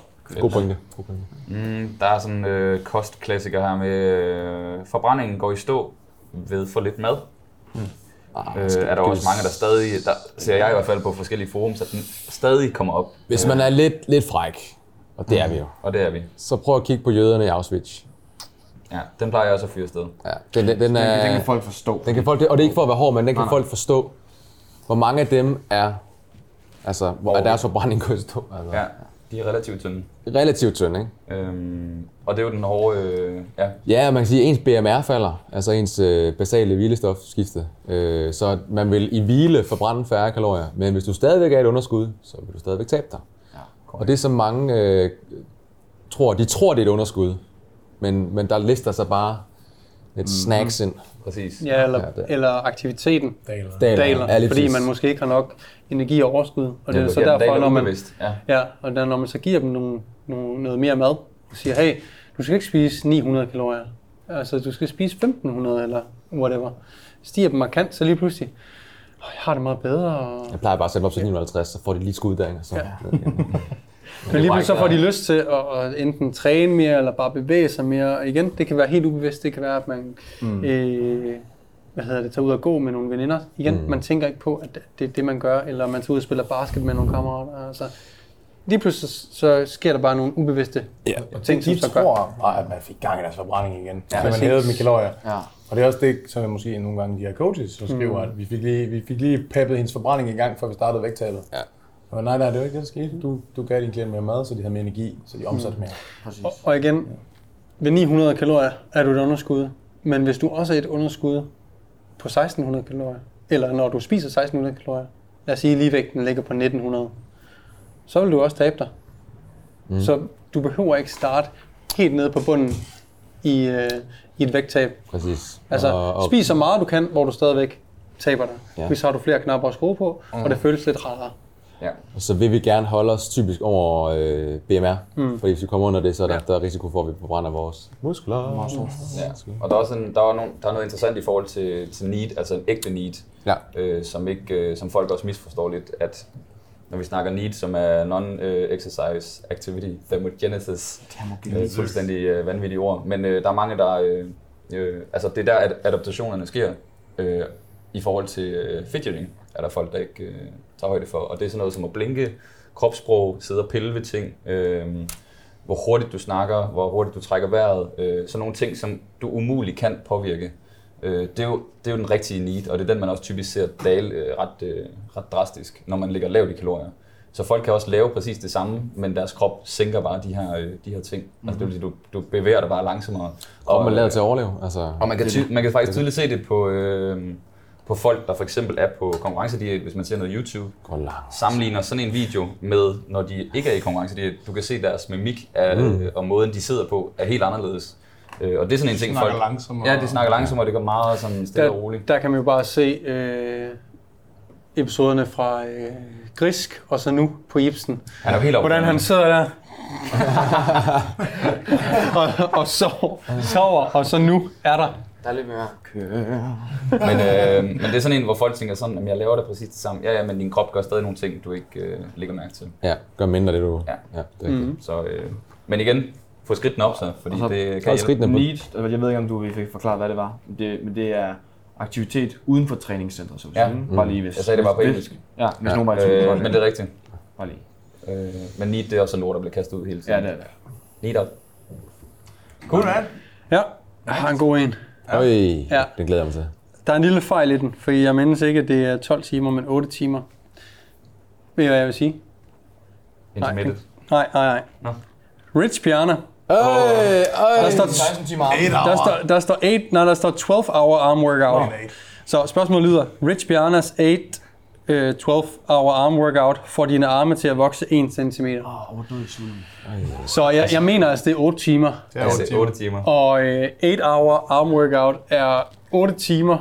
[0.41, 0.77] God pointe.
[0.97, 1.23] God pointe.
[1.47, 5.93] Mm, der er sådan en øh, kostklassiker her med, øh, forbrændingen går i stå
[6.33, 7.17] ved for lidt mad.
[8.37, 11.12] Ah, Øh, er der også mange, der stadig, der ser jeg i hvert fald på
[11.12, 13.07] forskellige forums, at den stadig kommer op.
[13.27, 14.77] Hvis man er lidt, lidt fræk,
[15.17, 16.23] og det er vi jo, Og det er vi.
[16.37, 18.03] så prøv at kigge på jøderne i Auschwitz.
[18.93, 20.07] Ja, den plejer jeg også at fyre afsted.
[20.25, 22.03] Ja, den, den, den, er, den kan folk forstå.
[22.07, 23.45] den kan folk, og det er ikke for at være hård, men den kan Nej,
[23.45, 23.51] nej.
[23.51, 24.11] folk forstå,
[24.87, 25.93] hvor mange af dem er,
[26.85, 28.45] altså, hvor er deres forbrænding går i stå.
[28.59, 28.77] Altså.
[28.77, 28.85] Ja,
[29.31, 30.03] de er relativt tynde.
[30.35, 31.41] Relativt tynd, ikke?
[31.43, 34.59] Øhm, og det er jo den hårde, øh, ja, Ja, man kan sige, at ens
[34.59, 37.67] BMR falder, altså ens øh, basale hvilestofskifte.
[37.88, 41.67] Øh, så man vil i hvile forbrænde færre kalorier, men hvis du stadigvæk er et
[41.67, 43.21] underskud, så vil du stadigvæk tabe dig.
[43.55, 45.11] Ja, og det er som mange øh,
[46.11, 47.35] tror, de tror, det er et underskud,
[48.01, 49.38] men, men der lister sig bare
[50.18, 50.94] lidt snacks ind.
[51.24, 51.62] præcis.
[51.64, 53.70] Ja, eller, Ja, eller aktiviteten Daler.
[53.81, 55.54] Daler, daler, ja, fordi man måske ikke har nok
[55.90, 56.64] energi og overskud.
[56.85, 58.33] Og det er så Ja, den derfor, daler når man, Ja.
[58.48, 61.74] ja, og der, når man så giver dem nogle, nogle, noget mere mad, og siger,
[61.83, 61.94] hey,
[62.38, 63.85] du skal ikke spise 900 kalorier.
[64.28, 66.00] Altså, du skal spise 1500 eller
[66.33, 66.70] whatever.
[67.22, 68.48] Stiger dem markant, så lige pludselig,
[69.18, 70.18] "Åh, jeg har det meget bedre.
[70.18, 70.46] Og...
[70.50, 72.48] Jeg plejer bare at sætte op til 950, så får de lige skud der.
[72.62, 72.76] Så.
[72.76, 72.83] Ja.
[74.33, 77.68] Men lige så får de lyst til at, at enten træne mere, eller bare bevæge
[77.68, 78.18] sig mere.
[78.18, 79.42] Og igen, det kan være helt ubevidst.
[79.42, 80.64] Det kan være, at man mm.
[80.64, 81.35] øh,
[81.94, 83.38] hvad hedder det, tager ud og gå med nogle veninder.
[83.57, 83.90] Igen, mm.
[83.90, 85.61] man tænker ikke på, at det er det, man gør.
[85.61, 87.66] Eller man tager ud og spiller basket med nogle kammerater.
[87.68, 87.85] Altså,
[88.66, 91.12] lige pludselig så, så sker der bare nogle ubevidste Ja.
[91.42, 92.02] ting, som De så gør.
[92.02, 94.02] tror bare, at man fik gang i deres forbrænding igen.
[94.12, 95.11] Ja, så man hævede dem i kalorier.
[95.24, 95.37] Ja.
[95.70, 98.24] Og det er også det, som jeg måske nogle gange de her coaches så skriver,
[98.24, 98.31] mm.
[98.31, 101.02] at vi fik, lige, vi fik lige peppet hendes forbrænding i gang, før vi startede
[101.02, 101.40] vægttabet.
[101.52, 101.59] Ja.
[102.11, 103.21] Og nej, nej, det var ikke det, der skete.
[103.21, 105.79] Du, du gav din klient mere mad, så de havde mere energi, så de omsatte
[105.79, 105.90] mere.
[106.25, 106.44] Præcis.
[106.44, 107.09] Og, og igen,
[107.78, 109.68] ved 900 kalorier er du et underskud.
[110.03, 111.43] Men hvis du også er et underskud
[112.18, 113.18] på 1600 kalorier,
[113.51, 115.07] eller når du spiser 1600 kalorier,
[115.47, 117.09] lad os sige, at ligevægten ligger på 1900,
[118.07, 118.89] så vil du også tabe dig.
[119.89, 120.01] Mm.
[120.01, 120.20] Så
[120.55, 121.49] du behøver ikke starte
[121.97, 122.72] helt nede på bunden
[123.43, 123.91] i, øh,
[124.39, 124.91] i et vægttab.
[125.11, 125.61] Præcis.
[125.70, 127.80] Altså, og, og, spis så meget du kan, hvor du stadigvæk
[128.18, 128.55] taber dig.
[128.76, 128.82] Ja.
[128.82, 128.89] Ja.
[128.89, 130.43] Hvis så har du flere knapper at skrue på, mm.
[130.43, 131.30] og det føles lidt rarere.
[131.83, 131.89] Ja.
[132.14, 135.39] og så vil vi gerne holde os typisk over øh, BMR, mm.
[135.39, 137.12] fordi hvis vi kommer under det, så er der, der er risiko for, at vi
[137.20, 138.37] forbrænder vores muskler.
[139.18, 139.33] Ja.
[139.61, 141.91] Og der er også en, der er, nogle, der er noget interessant i forhold til,
[141.93, 143.12] til need, altså en ægte need,
[143.47, 143.55] Ja.
[143.76, 146.26] øh, som, ikke, øh, som folk også misforstår lidt, at
[146.91, 151.03] når vi snakker need, som er non-exercise activity thermogenesis,
[151.57, 154.24] øh, fuldstændig øh, vanvittige ord, men øh, der er mange, der, øh,
[154.72, 156.72] øh, altså det er der, at adaptationerne sker,
[157.18, 157.45] øh,
[157.95, 160.35] i forhold til øh, fidgeting, er der folk, der ikke øh,
[160.81, 162.33] tager højde for, og det er sådan noget som at blinke,
[162.74, 164.87] kropssprog, sidde og pille ved ting, øh,
[165.66, 169.31] hvor hurtigt du snakker, hvor hurtigt du trækker vejret, øh, sådan nogle ting, som du
[169.31, 170.53] umuligt kan påvirke.
[171.03, 173.09] Øh, det, er jo, det er jo den rigtige need, og det er den, man
[173.09, 176.91] også typisk ser dale øh, ret, øh, ret drastisk, når man ligger lavt i kalorier.
[177.33, 180.57] Så folk kan også lave præcis det samme, men deres krop sænker bare de her,
[180.57, 181.22] øh, de her ting.
[181.22, 181.49] Mm-hmm.
[181.49, 183.31] Altså, det vil sige, du, du bevæger dig bare langsommere.
[183.66, 184.55] Og man øh, lavet til at overleve.
[184.62, 187.35] Altså, og man kan, ty- man kan faktisk tydeligt se det på, øh,
[187.89, 191.34] på folk, der for eksempel er på konkurrencediæt, hvis man ser noget YouTube, går langt.
[191.34, 194.32] sammenligner sådan en video med, når de ikke er i konkurrencediæt.
[194.47, 196.07] Du kan se deres mimik af, mm.
[196.14, 197.97] og måden, de sidder på, er helt anderledes.
[198.41, 199.41] Øh, og det er sådan en ting, Snakker folk...
[199.41, 199.89] langsommere.
[199.89, 202.09] Ja, de snakker langsommere, og det går meget sådan stille og roligt.
[202.09, 203.68] Der, der kan man jo bare se øh,
[204.76, 205.93] episoderne fra øh,
[206.36, 208.01] Grisk og så nu på Ibsen.
[208.22, 208.68] Han er jo helt oppe.
[208.68, 209.47] Hvordan han sidder der
[212.20, 214.89] og, og sover, sover, og så nu er der.
[215.25, 216.57] Der er lidt mere køre.
[216.91, 219.45] Men, øh, men det er sådan en, hvor folk tænker sådan, at jeg laver det
[219.47, 220.01] præcis det samme.
[220.05, 222.66] Ja, ja, men din krop gør stadig nogle ting, du ikke øh, lægger mærke til.
[222.83, 223.83] Ja, gør mindre det du...
[223.89, 223.93] Ja.
[224.19, 224.79] ja det er mm.
[224.81, 225.31] Så, øh,
[225.66, 226.03] men igen,
[226.45, 228.27] få skridtene op så, fordi så- det kan er hjælpe.
[228.27, 230.39] Need, eller jeg ved ikke, om du fik forklaret, hvad det var.
[230.59, 231.35] Det, men det er
[231.79, 233.69] aktivitet uden for træningscentret, så Ja.
[233.69, 233.97] sige.
[233.97, 234.37] Bare lige hvis...
[234.37, 235.12] Jeg sagde det bare på engelsk.
[235.39, 235.75] Ja, hvis Ja.
[235.77, 236.89] nogen bare er Øh, men det er rigtigt.
[237.39, 237.59] Bare lige.
[238.09, 240.25] Øh, men need, det er også sådan lort, der bliver kastet ud hele tiden.
[240.25, 240.47] Ja, det er det.
[241.03, 241.27] Need up.
[242.69, 243.05] Cool, man.
[243.51, 243.62] Ja,
[244.07, 244.75] jeg har en god en.
[245.12, 245.84] Øj, Ja.
[245.98, 246.46] den glæder jeg mig til.
[246.86, 249.22] Der er en lille fejl i den, fordi jeg mindes ikke, at det er 12
[249.22, 250.20] timer, men 8 timer.
[251.56, 252.16] Ved I, hvad jeg vil sige?
[253.36, 253.78] Intermittent.
[254.11, 254.62] Nej, nej, nej.
[254.82, 254.90] Nå.
[255.61, 256.16] Rich Piana.
[256.48, 257.62] Øj, øj.
[257.62, 258.54] Der står, 16 timer arm.
[258.54, 261.68] 8 der står, der står 8, nej, der står 12 hour arm workout.
[262.24, 264.40] Så spørgsmålet lyder, Rich Pianas 8
[264.89, 268.47] øh, 12 hour arm workout får dine arme til at vokse 1 cm.
[268.47, 269.05] Oh,
[270.26, 271.93] Så jeg, jeg mener altså, det er 8 timer.
[272.14, 272.61] Det er Altså 8 timer.
[272.61, 273.03] 8 timer.
[273.03, 275.62] Og øh, 8 hour arm workout er
[275.93, 276.59] 8 timer,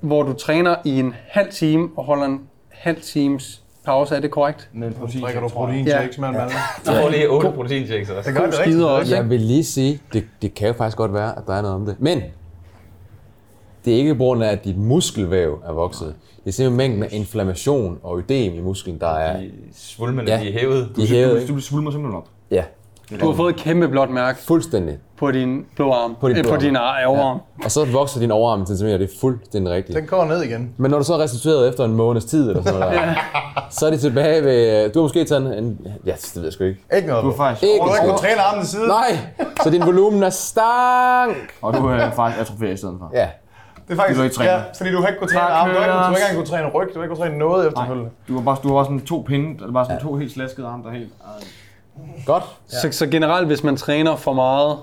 [0.00, 4.16] hvor du træner i en halv time og holder en halv times pause.
[4.16, 4.68] Er det korrekt?
[4.72, 5.22] Men protein.
[5.22, 5.90] Drikker du protein Ja.
[5.98, 6.50] shakes med en mand?
[6.84, 8.30] Så får lige 8 proteinshakes også.
[8.30, 8.84] Det gør det skider rigtigt.
[8.86, 9.14] også.
[9.16, 11.76] Jeg vil lige sige, det, det kan jo faktisk godt være, at der er noget
[11.76, 11.96] om det.
[11.98, 12.22] Men
[13.84, 16.14] det er ikke på grund af, at dit muskelvæv er vokset.
[16.44, 19.36] Det er simpelthen mængden af inflammation og ødem i musklen, der er...
[19.40, 20.40] De svulmene, Ja.
[20.40, 20.88] de er hævet.
[20.96, 22.26] De er Du, hævet, du, du svulmer simpelthen op.
[22.50, 22.64] Ja,
[23.20, 24.98] Du har fået et kæmpe blåt mærke fuldstændig.
[25.18, 26.16] på din blå arm.
[26.20, 26.60] På din øh, blå på arm.
[26.62, 27.38] din ar- overarm.
[27.64, 29.96] Og så vokser din overarm en centimeter, det er fuldstændig rigtigt.
[29.96, 30.70] Den går ned igen.
[30.76, 33.14] Men når du så er restitueret efter en måneds tid, eller sådan noget, der,
[33.70, 34.90] så er det tilbage ved...
[34.92, 35.78] Du har måske taget en...
[36.06, 36.80] ja, det ved jeg sgu ikke.
[36.96, 37.24] Ikke noget.
[37.24, 37.62] Du er faktisk...
[37.72, 38.88] Ikke Og du ikke kunne træne armen til side.
[38.88, 39.18] Nej,
[39.62, 41.36] så din volumen er stank.
[41.62, 43.10] Og du er faktisk atroferet i stedet for.
[43.14, 43.28] Ja,
[43.92, 44.52] Det er faktisk, Du ikke træner.
[44.52, 45.74] ja, fordi du har ikke kunnet træne armen.
[45.74, 46.18] Du har ikke, du har Køres.
[46.18, 46.88] ikke engang kunnet træne ryg.
[46.94, 48.10] Du har ikke kunnet træne noget efterfølgende.
[48.28, 50.66] Du har bare, du har bare sådan to pinde, eller bare sådan to helt slaskede
[50.66, 51.12] arme, der er helt...
[52.26, 52.44] godt.
[52.68, 54.76] Så, så generelt, hvis man træner for meget,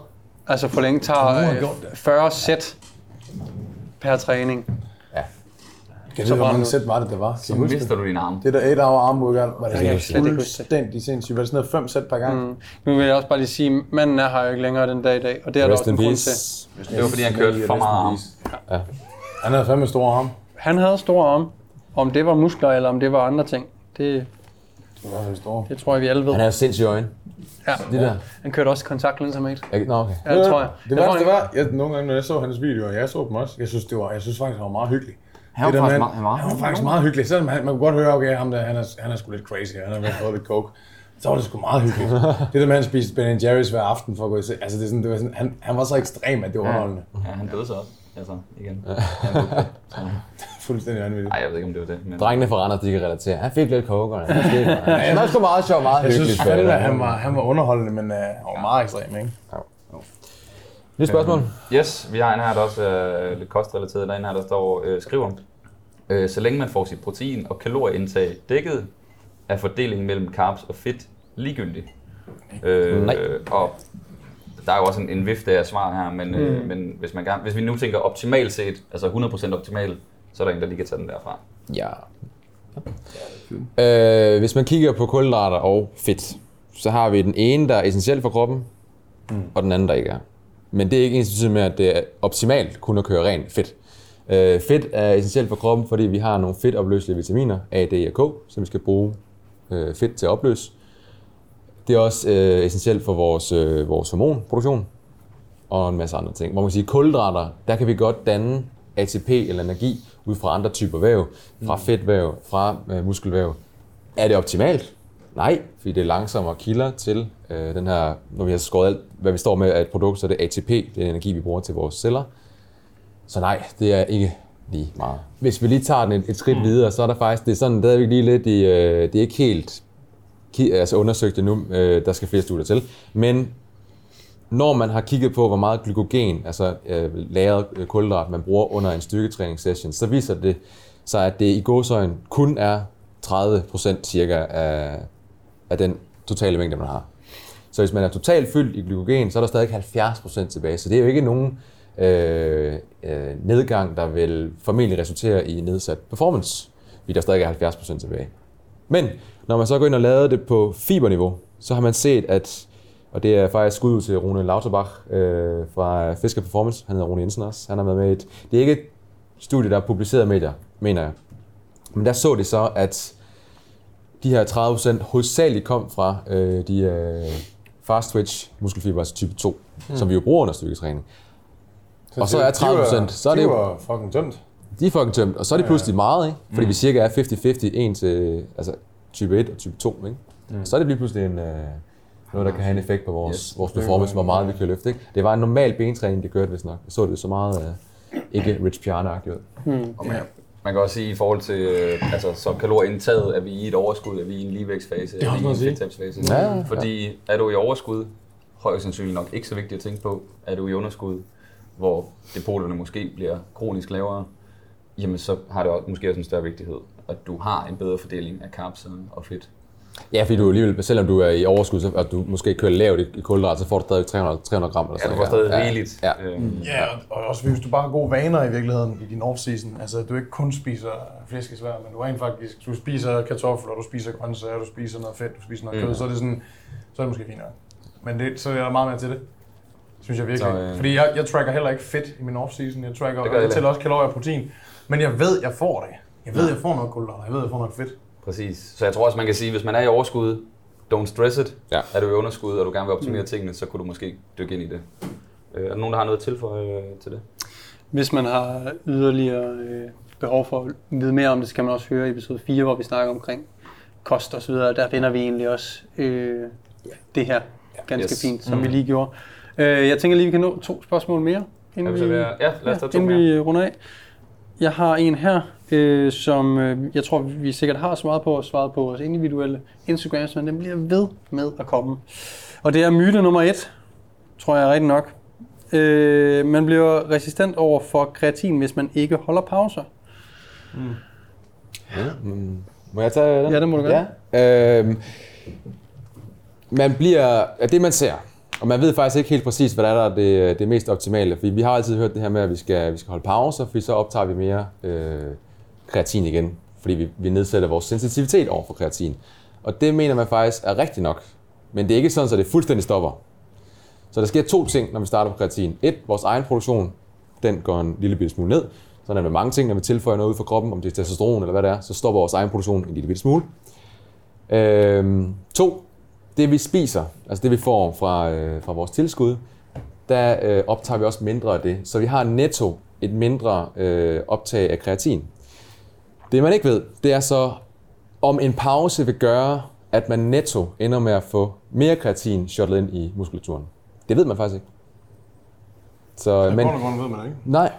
[0.47, 2.75] altså for længe, tager øh, 40 sæt
[4.01, 4.65] per træning.
[6.15, 7.39] Kan Så du hvor mange sæt var det, der var?
[7.43, 8.41] Så mister du din arm.
[8.41, 10.33] Det der 8 hour arm workout, var det jeg det.
[10.35, 11.35] fuldstændig sindssygt.
[11.35, 12.47] Var det sådan noget 5 sæt per gang?
[12.49, 12.55] Mm.
[12.85, 15.01] Nu vil jeg også bare lige sige, at manden er her jo ikke længere den
[15.01, 16.31] dag i dag, og det er der også en grund til.
[16.95, 18.17] Det var fordi, han kørte for meget arm.
[18.71, 18.79] Ja.
[19.43, 20.29] Han havde fandme store arme.
[20.55, 21.45] Han havde store arme.
[21.95, 23.65] Om det var muskler, eller om det var andre ting,
[23.97, 24.25] det,
[25.03, 25.65] Det var store.
[25.69, 26.31] det tror jeg, vi alle ved.
[26.33, 27.07] Han har sindssyge øjne.
[27.67, 27.73] Ja.
[27.91, 28.15] Det der.
[28.41, 29.57] Han kørte også kontaktlinser med.
[29.71, 30.13] Jeg, nå, okay.
[30.25, 30.69] Ja, det tror jeg.
[30.83, 33.25] Det Jeg værste tror, var, jeg, nogle gange, når jeg så hans videoer, jeg så
[33.29, 35.15] dem også, jeg synes, det var, jeg synes faktisk, han var meget hyggelig.
[35.51, 37.27] Han var Det der faktisk meget- han var- han var faktisk meget hyggelig.
[37.27, 39.43] Selvom han, man kunne godt høre, okay, ham der, han er, han er sgu lidt
[39.43, 40.71] crazy, han har været fået lidt coke.
[41.19, 42.11] Så var det sgu meget hyggeligt.
[42.53, 44.61] det der med, at han spiste Ben Jerry's hver aften for at gå i seng.
[44.63, 46.67] Altså, det er sådan, det var sådan, han, han var så ekstrem, at det var
[46.67, 47.01] underholdende.
[47.25, 47.89] Ja, han døde så også.
[48.19, 48.85] Altså, igen.
[50.61, 51.29] Fuldstændig vanvittigt.
[51.29, 51.99] Nej, jeg ved ikke, om det var det.
[52.05, 52.19] Men...
[52.19, 53.37] Drengene fra Randers, de kan relatere.
[53.37, 56.39] Han fik lidt coke, og han fik Han var sgu meget sjov, meget Jeg hyggeligt.
[56.41, 59.31] synes fandme, at han var, han var underholdende, men han var meget ekstrem, ikke?
[60.97, 61.41] Nyt spørgsmål.
[61.73, 64.07] Yes, vi har en her, der også er lidt kostrelateret.
[64.07, 65.31] Der er en her, der står øh, skriver,
[66.09, 68.87] øh, så længe man får sit protein og kalorieindtag dækket,
[69.49, 71.95] er fordelingen mellem carbs og fedt ligegyldig.
[72.63, 73.17] Øh, Nej.
[73.51, 73.71] Og
[74.69, 76.35] der er jo også en, en vifte af svar her, men, mm.
[76.35, 79.97] øh, men hvis, man gerne, hvis vi nu tænker optimalt set, altså 100% optimal,
[80.33, 81.39] så er der en, der lige kan tage den derfra.
[81.75, 81.89] Ja.
[83.77, 86.35] Øh, hvis man kigger på kulhydrater og fedt,
[86.73, 88.65] så har vi den ene, der er essentiel for kroppen,
[89.31, 89.41] mm.
[89.55, 90.19] og den anden, der ikke er.
[90.71, 93.75] Men det er ikke ens med, at det er optimalt kun at køre rent fedt.
[94.29, 98.13] Øh, fedt er essentielt for kroppen, fordi vi har nogle fedtopløselige vitaminer, A, D og
[98.13, 99.13] K, som vi skal bruge
[99.71, 100.71] øh, fedt til at opløse.
[101.89, 104.87] Det er også øh, essentielt for vores, øh, vores hormonproduktion
[105.69, 106.53] og en masse andre ting.
[106.53, 108.65] Hvor man kan sige, kulhydrater, der kan vi godt danne
[108.97, 111.27] ATP eller energi ud fra andre typer væv,
[111.65, 113.53] fra fedtvæv, fra øh, muskelvæv.
[114.17, 114.93] Er det optimalt?
[115.35, 118.99] Nej, fordi det er langsommere kilder til øh, den her, når vi har skåret alt,
[119.19, 121.39] hvad vi står med af et produkt, så er det ATP, det er energi, vi
[121.39, 122.23] bruger til vores celler.
[123.27, 124.37] Så nej, det er ikke
[124.71, 125.19] lige meget.
[125.39, 127.55] Hvis vi lige tager den et, et skridt videre, så er der faktisk, det er
[127.55, 129.83] sådan, der er vi lige lidt i, øh, det er ikke helt
[130.59, 131.65] altså undersøgt det nu.
[131.71, 132.83] Øh, der skal flere studier til.
[133.13, 133.53] Men
[134.49, 138.73] når man har kigget på, hvor meget glykogen, altså øh, lagret øh, kulhydrat, man bruger
[138.73, 140.55] under en styrketræningssession, så viser det
[141.05, 142.81] sig, at det i gåsøjen kun er
[143.25, 144.99] 30% cirka af,
[145.69, 145.97] af den
[146.27, 147.05] totale mængde, man har.
[147.71, 150.77] Så hvis man er totalt fyldt i glykogen, så er der stadig 70% tilbage.
[150.77, 151.59] Så det er jo ikke nogen
[151.97, 156.69] øh, øh, nedgang, der vil formentlig resultere i nedsat performance,
[157.01, 158.29] fordi der stadig er 70% tilbage.
[158.87, 159.07] Men
[159.49, 162.67] når man så går ind og laver det på fiberniveau, så har man set, at,
[163.11, 167.07] og det er faktisk skud ud til Rune Lauterbach øh, fra Fisker Performance, han hedder
[167.09, 168.79] Rune Jensen også, han har været med i et, det er ikke et
[169.39, 171.11] studie, der er publiceret medier, mener jeg.
[171.93, 173.13] Men der så det så, at
[174.23, 174.45] de her
[174.99, 177.41] 30% hovedsageligt kom fra øh, de øh,
[177.83, 179.95] fast twitch muskelfiber, altså type 2, mm.
[179.95, 181.05] som vi jo bruger under styrketræning.
[182.17, 184.41] Og så er 30%, så er det jo- var fucking tømt.
[184.79, 186.37] De er fucking tømt, og så er det pludselig meget, ikke?
[186.53, 188.73] Fordi vi cirka er 50-50, en til altså,
[189.19, 190.17] type 1 og type 2, ikke?
[190.49, 190.65] Mm.
[190.65, 191.55] Så er det lige pludselig en, øh,
[192.33, 193.57] noget, der kan have en effekt på vores, yes.
[193.57, 195.01] vores performance, hvor meget vi kan løfte, ikke?
[195.15, 196.77] Det var en normal bentræning, det kørte vist nok.
[196.85, 197.61] Jeg så det så meget
[198.13, 199.93] øh, ikke Rich Piana-agtigt ud.
[199.97, 200.15] Og man,
[200.63, 203.75] man kan også sige, i forhold til øh, altså, så kalorieindtaget, er vi i et
[203.75, 206.21] overskud, er vi i en ligevækstfase, er vi i en fedttabsfase.
[206.29, 206.61] Ja, ja.
[206.61, 208.05] Fordi er du i overskud,
[208.57, 210.23] højst sandsynligt nok ikke så vigtigt at tænke på.
[210.47, 211.21] Er du i underskud,
[211.77, 214.25] hvor depoterne måske bliver kronisk lavere,
[214.97, 216.77] jamen så har det også, måske også en større vigtighed,
[217.09, 219.49] at du har en bedre fordeling af carbs og fedt.
[220.13, 222.99] Ja, fordi du alligevel, selvom du er i overskud, så, og du måske kører lavt
[222.99, 225.49] i, kulhydrat, så får du stadig 300, 300 gram eller Ja, sådan du får noget.
[225.51, 225.99] stadig rigeligt.
[226.03, 226.23] Ja.
[226.23, 229.81] Øhm, Ja, og også hvis du bare har gode vaner i virkeligheden i din off-season.
[229.81, 230.89] Altså, du ikke kun spiser
[231.27, 235.35] flæskesvær, men du rent faktisk, du spiser kartofler, du spiser grøntsager, du spiser noget fedt,
[235.37, 235.87] du spiser noget Mm.
[235.87, 236.41] kød, så er det sådan,
[236.93, 237.53] så er det måske fint nok.
[238.03, 239.19] Men det, så er der meget mere til det.
[240.01, 240.51] Synes jeg virkelig.
[240.51, 240.75] Så, øh, øh...
[240.75, 242.85] Fordi jeg, jeg tracker heller ikke fedt i min off-season.
[242.85, 244.51] Jeg tracker, Det jeg jeg tæller også kalorier og protein.
[244.87, 245.95] Men jeg ved, jeg får det.
[246.25, 247.19] Jeg ved, jeg får noget kulhydrat.
[247.25, 247.89] Jeg ved, jeg får noget fedt.
[248.23, 248.57] Præcis.
[248.77, 250.41] Så jeg tror også, man kan sige, hvis man er i overskud,
[250.93, 251.57] don't stress it.
[251.71, 251.81] Ja.
[251.93, 254.53] Er du i underskud, og du gerne vil optimere tingene, så kunne du måske dykke
[254.53, 254.79] ind i det.
[255.55, 257.19] Øh, er der nogen, der har noget at tilføje øh, til det?
[257.91, 259.89] Hvis man har yderligere øh,
[260.19, 262.75] behov for at vide mere om det, så kan man også høre episode 4, hvor
[262.75, 263.45] vi snakker omkring
[264.03, 264.73] kost og så videre.
[264.73, 266.35] Der finder vi egentlig også øh,
[267.15, 267.41] det her
[267.87, 268.21] ganske Yes.
[268.21, 269.11] fint, som vi lige gjorde.
[269.57, 271.43] Øh, jeg tænker lige, vi kan nå to spørgsmål mere.
[271.77, 272.25] Inden vi ja,
[272.63, 273.33] lad os tage to inden mere.
[273.33, 273.71] vi runder af.
[274.59, 275.41] Jeg har en her,
[275.71, 279.61] øh, som øh, jeg tror, vi sikkert har svaret på og svaret på vores individuelle
[279.87, 281.97] Instagrams, men den bliver ved med at komme.
[282.63, 283.71] Og det er myte nummer et,
[284.39, 285.13] tror jeg rigtigt nok.
[285.73, 289.83] Øh, man bliver resistent over for kreatin, hvis man ikke holder pauser.
[290.73, 290.95] Mm.
[292.93, 293.51] Må jeg tage den?
[293.51, 294.07] Ja, det må du gerne.
[294.33, 294.79] Ja.
[294.79, 295.01] Øhm,
[296.69, 298.13] man bliver, ja, det man ser,
[298.61, 301.49] og man ved faktisk ikke helt præcis, hvad der er det, det mest optimale, fordi
[301.49, 303.81] vi har altid hørt det her med, at vi skal, vi skal holde pauser, fordi
[303.81, 305.21] så optager vi mere øh,
[305.87, 309.15] kreatin igen, fordi vi, vi nedsætter vores sensitivitet over for kreatin.
[309.63, 311.23] Og det mener man faktisk er rigtigt nok,
[311.73, 313.19] men det er ikke sådan, at det fuldstændig stopper.
[314.11, 315.77] Så der sker to ting, når vi starter på kreatin.
[315.81, 316.93] Et, vores egen produktion,
[317.43, 318.65] den går en lille bitte smule ned.
[319.03, 320.91] Sådan er det med mange ting, når vi tilføjer noget ud fra kroppen, om det
[320.91, 323.43] er testosteron eller hvad det er, så stopper vores egen produktion en lille bitte smule.
[324.49, 325.83] Øhm, to,
[326.39, 329.35] det vi spiser, altså det vi får fra, øh, fra vores tilskud,
[330.09, 331.77] der øh, optager vi også mindre af det.
[331.83, 335.23] Så vi har netto et mindre øh, optag af kreatin.
[336.31, 337.51] Det man ikke ved, det er så,
[338.21, 339.61] om en pause vil gøre,
[339.91, 343.63] at man netto ender med at få mere kreatin shottet ind i muskulaturen.
[344.09, 344.67] Det ved man faktisk ikke.
[346.15, 346.55] Så, Men...
[346.55, 347.37] men, grund ved man ikke.
[347.45, 347.71] nej,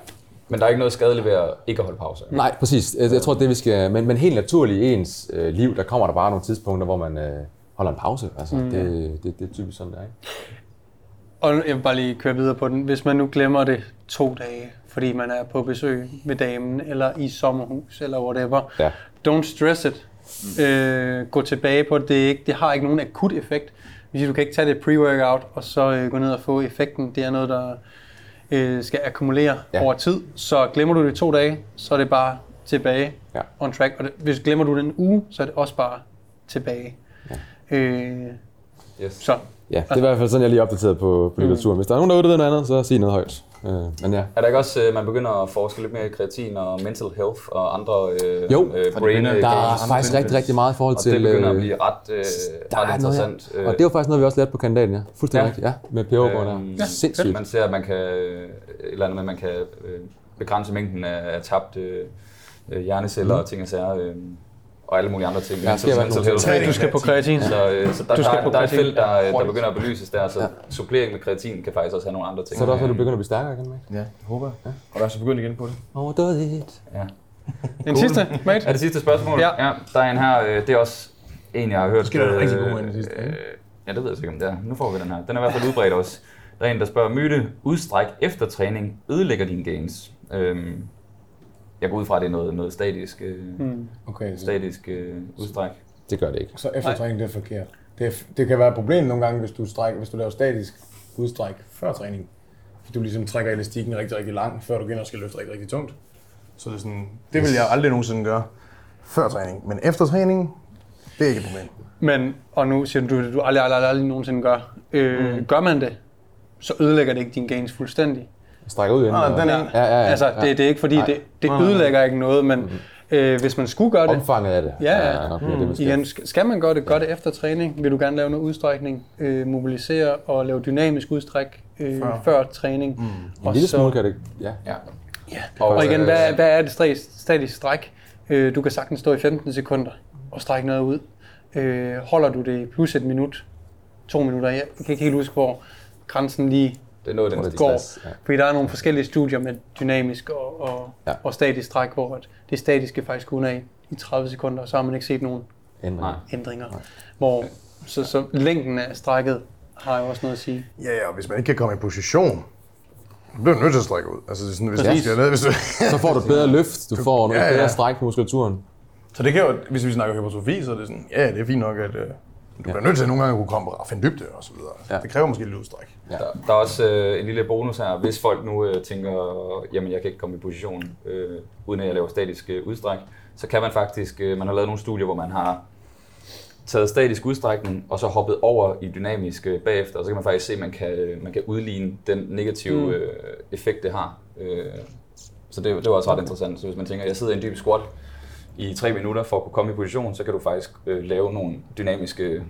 [0.48, 2.24] Men der er ikke noget skadeligt ved at ikke at holde pause.
[2.30, 2.96] nej, præcis.
[2.98, 3.90] Jeg, jeg tror, det vi skal...
[3.90, 6.96] Men, men helt naturligt i ens øh, liv, der kommer der bare nogle tidspunkter, hvor
[6.96, 7.44] man øh,
[7.81, 8.31] holder en pause.
[8.39, 8.70] Altså, mm.
[8.70, 10.03] det, det, det er typisk sådan, det er.
[10.03, 10.14] Ikke?
[11.41, 12.83] Og jeg vil bare lige køre videre på den.
[12.83, 17.12] Hvis man nu glemmer det to dage, fordi man er på besøg ved damen, eller
[17.18, 18.91] i sommerhus, eller whatever, Ja.
[19.28, 20.07] don't stress it.
[20.61, 22.09] Øh, gå tilbage på det.
[22.09, 23.72] Det, ikke, det har ikke nogen akut effekt.
[24.11, 27.12] Hvis du kan ikke tage det pre-workout, og så øh, gå ned og få effekten.
[27.14, 27.74] Det er noget, der
[28.51, 29.83] øh, skal akkumulere Ja.
[29.83, 30.20] over tid.
[30.35, 33.41] Så glemmer du det to dage, så er det bare tilbage Ja.
[33.61, 33.95] on track.
[33.99, 35.99] Og det, hvis glemmer du det en uge, så er det også bare
[36.49, 36.97] tilbage.
[37.71, 37.77] Ja.
[37.77, 38.27] Øh,
[39.05, 39.12] Yes.
[39.12, 39.35] så
[39.71, 41.77] Ja, det er i hvert fald sådan, jeg lige er opdateret på, på litteraturen.
[41.77, 43.45] Hvis der er nogen der ved noget andet, så sig noget højt.
[43.66, 43.71] Øh,
[44.03, 44.23] men ja.
[44.37, 47.07] Er der ikke også, øh, man begynder at forske lidt mere i kreatin og mental
[47.16, 47.95] health og andre
[48.25, 48.62] øh, Jo.
[48.62, 51.03] øh, Og brain det begynder- øh, Der er faktisk rigtig, rigtig meget i forhold Og
[51.03, 51.12] til...
[51.12, 52.25] det begynder at øh, blive ret, øh,
[52.71, 53.27] der er ret noget, ja.
[53.27, 53.66] interessant.
[53.66, 55.01] Og det var faktisk noget, vi også lærte på kandidaten, ja.
[55.14, 55.49] Fuldstændig Ja.
[55.49, 55.73] rigtigt, ja.
[55.91, 56.55] Med der.
[56.55, 57.33] Øhm, Ja, Sindssygt.
[57.33, 58.49] Man ser, at man kan, et
[58.93, 59.51] eller andet med, man kan
[60.39, 64.14] begrænse mængden af, af tabt øh, hjerneceller og ting og sager, øh,
[64.91, 65.59] og alle mulige andre ting.
[65.61, 66.66] Ja, i hvert fald nogle ting.
[66.66, 67.43] du skal på kreatin.
[67.43, 69.68] Så, øh, så der, Du skal der, på der er et felt, der, der begynder
[69.68, 70.47] at belyses der, så Ja.
[70.70, 72.59] supplering med kreatin kan faktisk også have nogle andre ting.
[72.59, 73.78] Så er det også, at du begynder at blive stærkere igen, ikke?
[73.91, 74.55] Ja, det håber jeg.
[74.64, 74.70] Ja.
[74.93, 75.72] Og der er så begyndt igen på det.
[75.95, 76.80] Overdådigt.
[76.95, 77.03] Ja.
[77.86, 78.66] En sidste, mate?
[78.66, 79.41] Er det sidste spørgsmål?
[79.41, 79.66] Ja.
[79.66, 79.72] ja.
[79.95, 81.09] Der er en her, øh, det er også
[81.55, 82.14] En, jeg har hørt...
[82.14, 83.32] Er der øh, rigtig god en i sidste, øh,
[83.86, 84.57] Ja, det ved jeg sikkert, om det er.
[84.64, 85.16] Nu får vi den her.
[85.26, 86.18] Den er i hvert fald udbredt også.
[86.59, 90.11] Der er en, der spørger, myte, udstræk efter træning ødelægger dine gains.
[90.32, 90.82] Øhm,
[91.81, 93.89] jeg går ud fra, at det er noget, noget statisk, øh, Hmm.
[94.07, 95.70] Okay, så, statisk øh, udstræk.
[96.11, 96.53] Det gør det ikke.
[96.57, 97.66] så eftertræning, det er forkert.
[97.99, 100.31] Det, er, det kan være et problem nogle gange, hvis du, stræk, hvis du laver
[100.31, 100.74] statisk
[101.16, 102.28] udstræk før træning.
[102.85, 105.53] Fordi du ligesom trækker elastikken rigtig, rigtig langt, før du begynder at skal løfte rigtig,
[105.53, 105.95] rigtig tungt.
[106.57, 108.43] Så det er sådan, det vil jeg aldrig nogensinde gøre
[109.05, 109.68] før træning.
[109.68, 110.55] Men efter træning,
[111.18, 111.68] det er ikke et problem.
[112.01, 114.76] Men, og nu siger du, at du aldrig, aldrig, aldrig, aldrig nogensinde gør.
[114.93, 115.45] Øh, mm.
[115.45, 115.99] Gør man det,
[116.59, 118.28] så ødelægger det ikke din gains fuldstændig.
[118.71, 119.12] Strækker ud igen.
[119.12, 119.64] Nej, og- den er Ja.
[119.75, 120.07] Ja, ja, ja.
[120.07, 121.07] Altså, det, det er ikke fordi, Nej.
[121.07, 122.71] det, det ødelægger ikke noget, men
[123.11, 124.73] øh, hvis man skulle gøre det, Omfanget af det.
[124.81, 125.12] Ja, ja.
[125.25, 125.87] er nok det, man skal.
[125.87, 127.83] igen, skal man gøre det, gør det efter træning.
[127.83, 132.21] Vil du gerne lave noget udstrækning, øh, mobilisere og lave dynamisk udstræk øh, før.
[132.25, 132.43] Før.
[132.53, 132.97] træning.
[133.43, 133.49] Mm.
[133.49, 134.51] En lille smule kan det, ja.
[134.66, 134.75] Ja.
[135.33, 135.43] Ja.
[135.61, 136.71] Og, Og igen, hvad, hvad er det
[137.18, 137.93] statisk, stræk?
[138.31, 139.91] Øh, du kan sagtens stå i 15 sekunder
[140.31, 140.99] og strække noget ud.
[141.55, 143.45] Øh, holder du det i plus et minut,
[144.09, 145.59] to minutter, jeg kan ikke helt huske, hvor
[146.07, 146.75] grænsen lige
[147.12, 147.70] Det er noget, den går.
[147.70, 148.11] Ja.
[148.24, 151.11] Fordi der er nogle forskellige studier med dynamisk og, og, Ja.
[151.11, 151.16] ja.
[151.24, 154.76] og statisk stræk, hvor det statiske faktisk kun er i, i 30 sekunder, og så
[154.76, 155.42] har man ikke set nogen
[155.82, 156.00] Ændring.
[156.00, 156.14] Nej.
[156.32, 156.66] ændringer.
[157.18, 157.44] Hvor,
[157.86, 159.42] så, så længden af strækket
[159.74, 160.66] har jo også noget at sige.
[160.82, 162.44] Ja, ja, og hvis man ikke kan komme i position,
[163.36, 164.20] så bliver du nødt til at strække ud.
[164.28, 165.04] Altså, sådan, hvis du Præcis.
[165.04, 165.52] skal ned, hvis du...
[165.90, 167.52] Så får du et bedre løft, du får noget Ja, ja.
[167.52, 168.62] bedre stræk på muskulaturen.
[169.14, 171.44] Så det kan jo, hvis vi snakker hypertrofi, så er det sådan, ja, det er
[171.44, 171.90] fint nok, at
[172.61, 174.52] øh, du bliver nødt til nogle gange at kunne komme og finde dybde og så
[174.56, 174.72] videre.
[174.90, 174.94] Ja.
[174.94, 175.00] Ja.
[175.00, 175.96] Det kræver måske lidt udstræk.
[176.11, 176.16] Ja.
[176.16, 177.98] Der, der er også øh, en lille bonus her.
[177.98, 179.12] Hvis folk nu øh, tænker,
[179.72, 182.98] jamen jeg kan ikke komme i position, øh, uden at jeg laver statisk øh, udstræk,
[183.36, 185.61] så kan man faktisk, øh, man har lavet nogle studier, hvor man har
[186.66, 190.24] taget statisk udstrækning, og så hoppet over i dynamisk øh, bagefter, og så kan man
[190.24, 192.90] faktisk se, at man kan, man kan udligne den negative Mm.
[192.90, 193.12] øh,
[193.52, 194.18] effekt, det har.
[194.40, 194.64] Øh,
[195.50, 196.61] så det, det var også ret interessant.
[196.61, 197.80] Så hvis man tænker, jeg sidder i en dyb squat
[198.59, 201.32] i tre minutter for at kunne komme i position, så kan du faktisk øh, lave
[201.32, 202.42] nogle dynamiske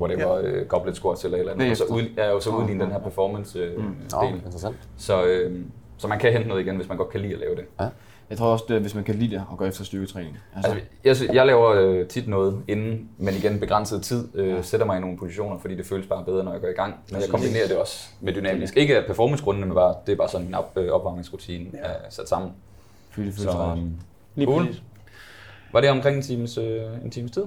[0.00, 0.42] whatever, ja.
[0.42, 2.98] øh, goblet squats eller eller andet, og så, ud, ja, og så udligne den her
[2.98, 4.34] performance øh, Nå, del.
[4.34, 4.76] interessant.
[4.96, 5.60] Så, øh,
[5.98, 7.64] så man kan hente noget igen, hvis man godt kan lide at lave det.
[8.30, 10.38] Jeg tror også, det, hvis man kan lide det, at gå efter styrketræning.
[10.56, 14.86] Altså, Altså, jeg, jeg laver øh, tit noget inden, men igen begrænset tid, øh, sætter
[14.86, 16.94] mig i nogle positioner, fordi det føles bare bedre, når jeg går i gang.
[17.12, 18.76] Men jeg kombinerer det også med dynamisk.
[18.76, 22.10] Ikke af performancegrundene, men bare, det er bare sådan en op, øh, opvarmningsrutine ja.
[22.10, 22.50] sat sammen.
[23.10, 23.78] fordi det Så, føles rart.
[23.78, 23.84] øh,
[24.34, 24.66] Lige Cool.
[24.66, 24.82] præcis.
[25.72, 27.42] Var det omkring en times, øh, en times tid?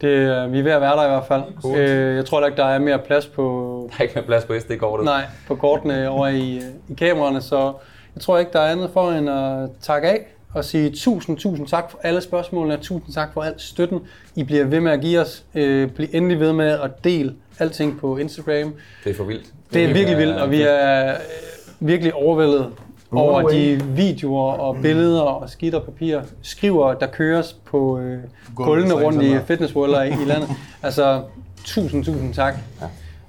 [0.00, 1.42] Det, øh, vi er ved at være der i hvert fald.
[1.62, 1.78] Cool.
[1.78, 3.42] Øh, jeg tror da ikke, der er mere plads på,
[3.90, 5.04] Der er ikke mere plads på SD-kortet.
[5.04, 7.72] nej, på kortene over i, øh, i kameraerne, så
[8.14, 11.66] jeg tror ikke, der er andet for end at takke af og sige tusind, tusind
[11.66, 14.00] tak for alle spørgsmålene, og tusind tak for al støtten.
[14.36, 15.44] I bliver ved med at give os.
[15.54, 18.74] Øh, bliv endelig ved med at dele alting på Instagram.
[19.04, 19.46] Det er for vildt.
[19.72, 21.16] Det er virkelig vildt, og vi er øh,
[21.80, 22.66] virkelig overvældet
[23.12, 28.18] over de videoer og billeder og skidt og papir, skriver, der køres på øh,
[28.54, 30.48] gulvene rundt i Fitness World i, i landet.
[30.82, 31.22] Altså,
[31.64, 32.54] tusind, tusind tak.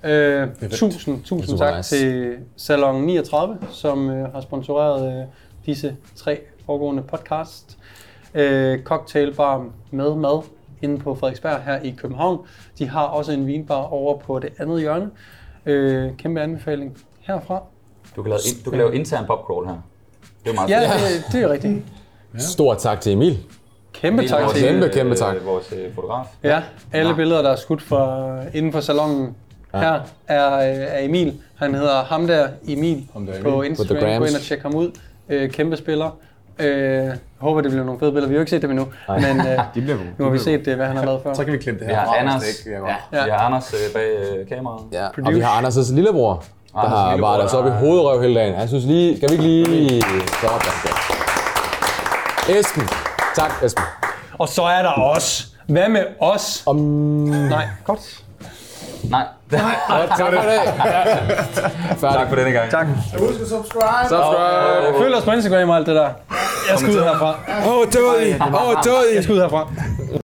[0.04, 1.96] Øh, tusind, tusind tak nice.
[1.96, 5.26] til Salon 39, som øh, har sponsoreret øh,
[5.66, 7.78] disse tre foregående podcast.
[8.34, 10.44] Øh, cocktailbar med mad
[10.82, 12.40] inde på Frederiksberg her i København.
[12.80, 15.10] De har også en vinbar over på det andet hjørne.
[15.66, 17.64] Øh, kæmpe anbefaling herfra.
[18.16, 19.76] Du kan lave, du kan lave intern popcrawl her.
[20.44, 21.84] Det er meget Ja, det, det er rigtigt.
[22.38, 23.38] Stort tak til Emil.
[23.94, 25.36] Kæmpe tak Vores, til Kæmpe, øh, kæmpe tak.
[25.46, 26.26] Vores øh, fotograf.
[26.44, 26.62] Ja,
[26.94, 29.36] alle billeder, der er skudt fra, inden for salonen
[29.74, 31.34] her, er, øh, er Emil.
[31.56, 33.44] Han hedder ham der Emil Ham der Emil.
[33.44, 34.20] på Instagram.
[34.20, 34.92] Gå ind og tjek ham ud.
[35.30, 36.18] Øh, kæmpe spiller.
[36.60, 37.08] Øh,
[37.38, 38.28] håber, det bliver nogle fede billeder.
[38.28, 40.66] Vi har jo ikke set dem endnu, men øh, De bliver nu har vi set,
[40.66, 41.34] det, hvad han har lavet før.
[41.34, 42.88] Så kan vi klippe det Vi her har fra, hvis Anders, virker.
[43.14, 43.24] ja.
[43.26, 44.84] vi har Anders øh, bag øh, kameraet.
[44.92, 45.08] Ja.
[45.26, 46.44] Og vi har Anders' lillebror,
[46.74, 48.56] der har lillebror, varet os op i der- hovedrøv hele dagen.
[48.56, 50.02] Han synes lige, skal vi ikke lige...
[50.42, 52.60] Sådan der.
[52.60, 52.90] Esben.
[53.36, 53.84] Tak, Esben.
[54.40, 55.48] Og så er der os.
[55.68, 56.64] Hvad med os?
[56.66, 56.76] Om...
[56.78, 58.00] Nej, godt.
[59.04, 60.42] Nej, Tak for det.
[62.00, 62.20] Færdig.
[62.20, 62.72] tak for denne gang.
[62.72, 62.86] Tak.
[63.20, 64.10] Husk at subscribe.
[64.10, 64.98] Subscribe.
[65.00, 66.10] Følg os på Instagram og alt det der.
[66.70, 67.36] Jeg skal ud herfra.
[67.68, 68.34] Åh, oh, død I.
[68.42, 69.16] Åh, oh, død I.
[69.16, 69.68] Jeg skal ud herfra.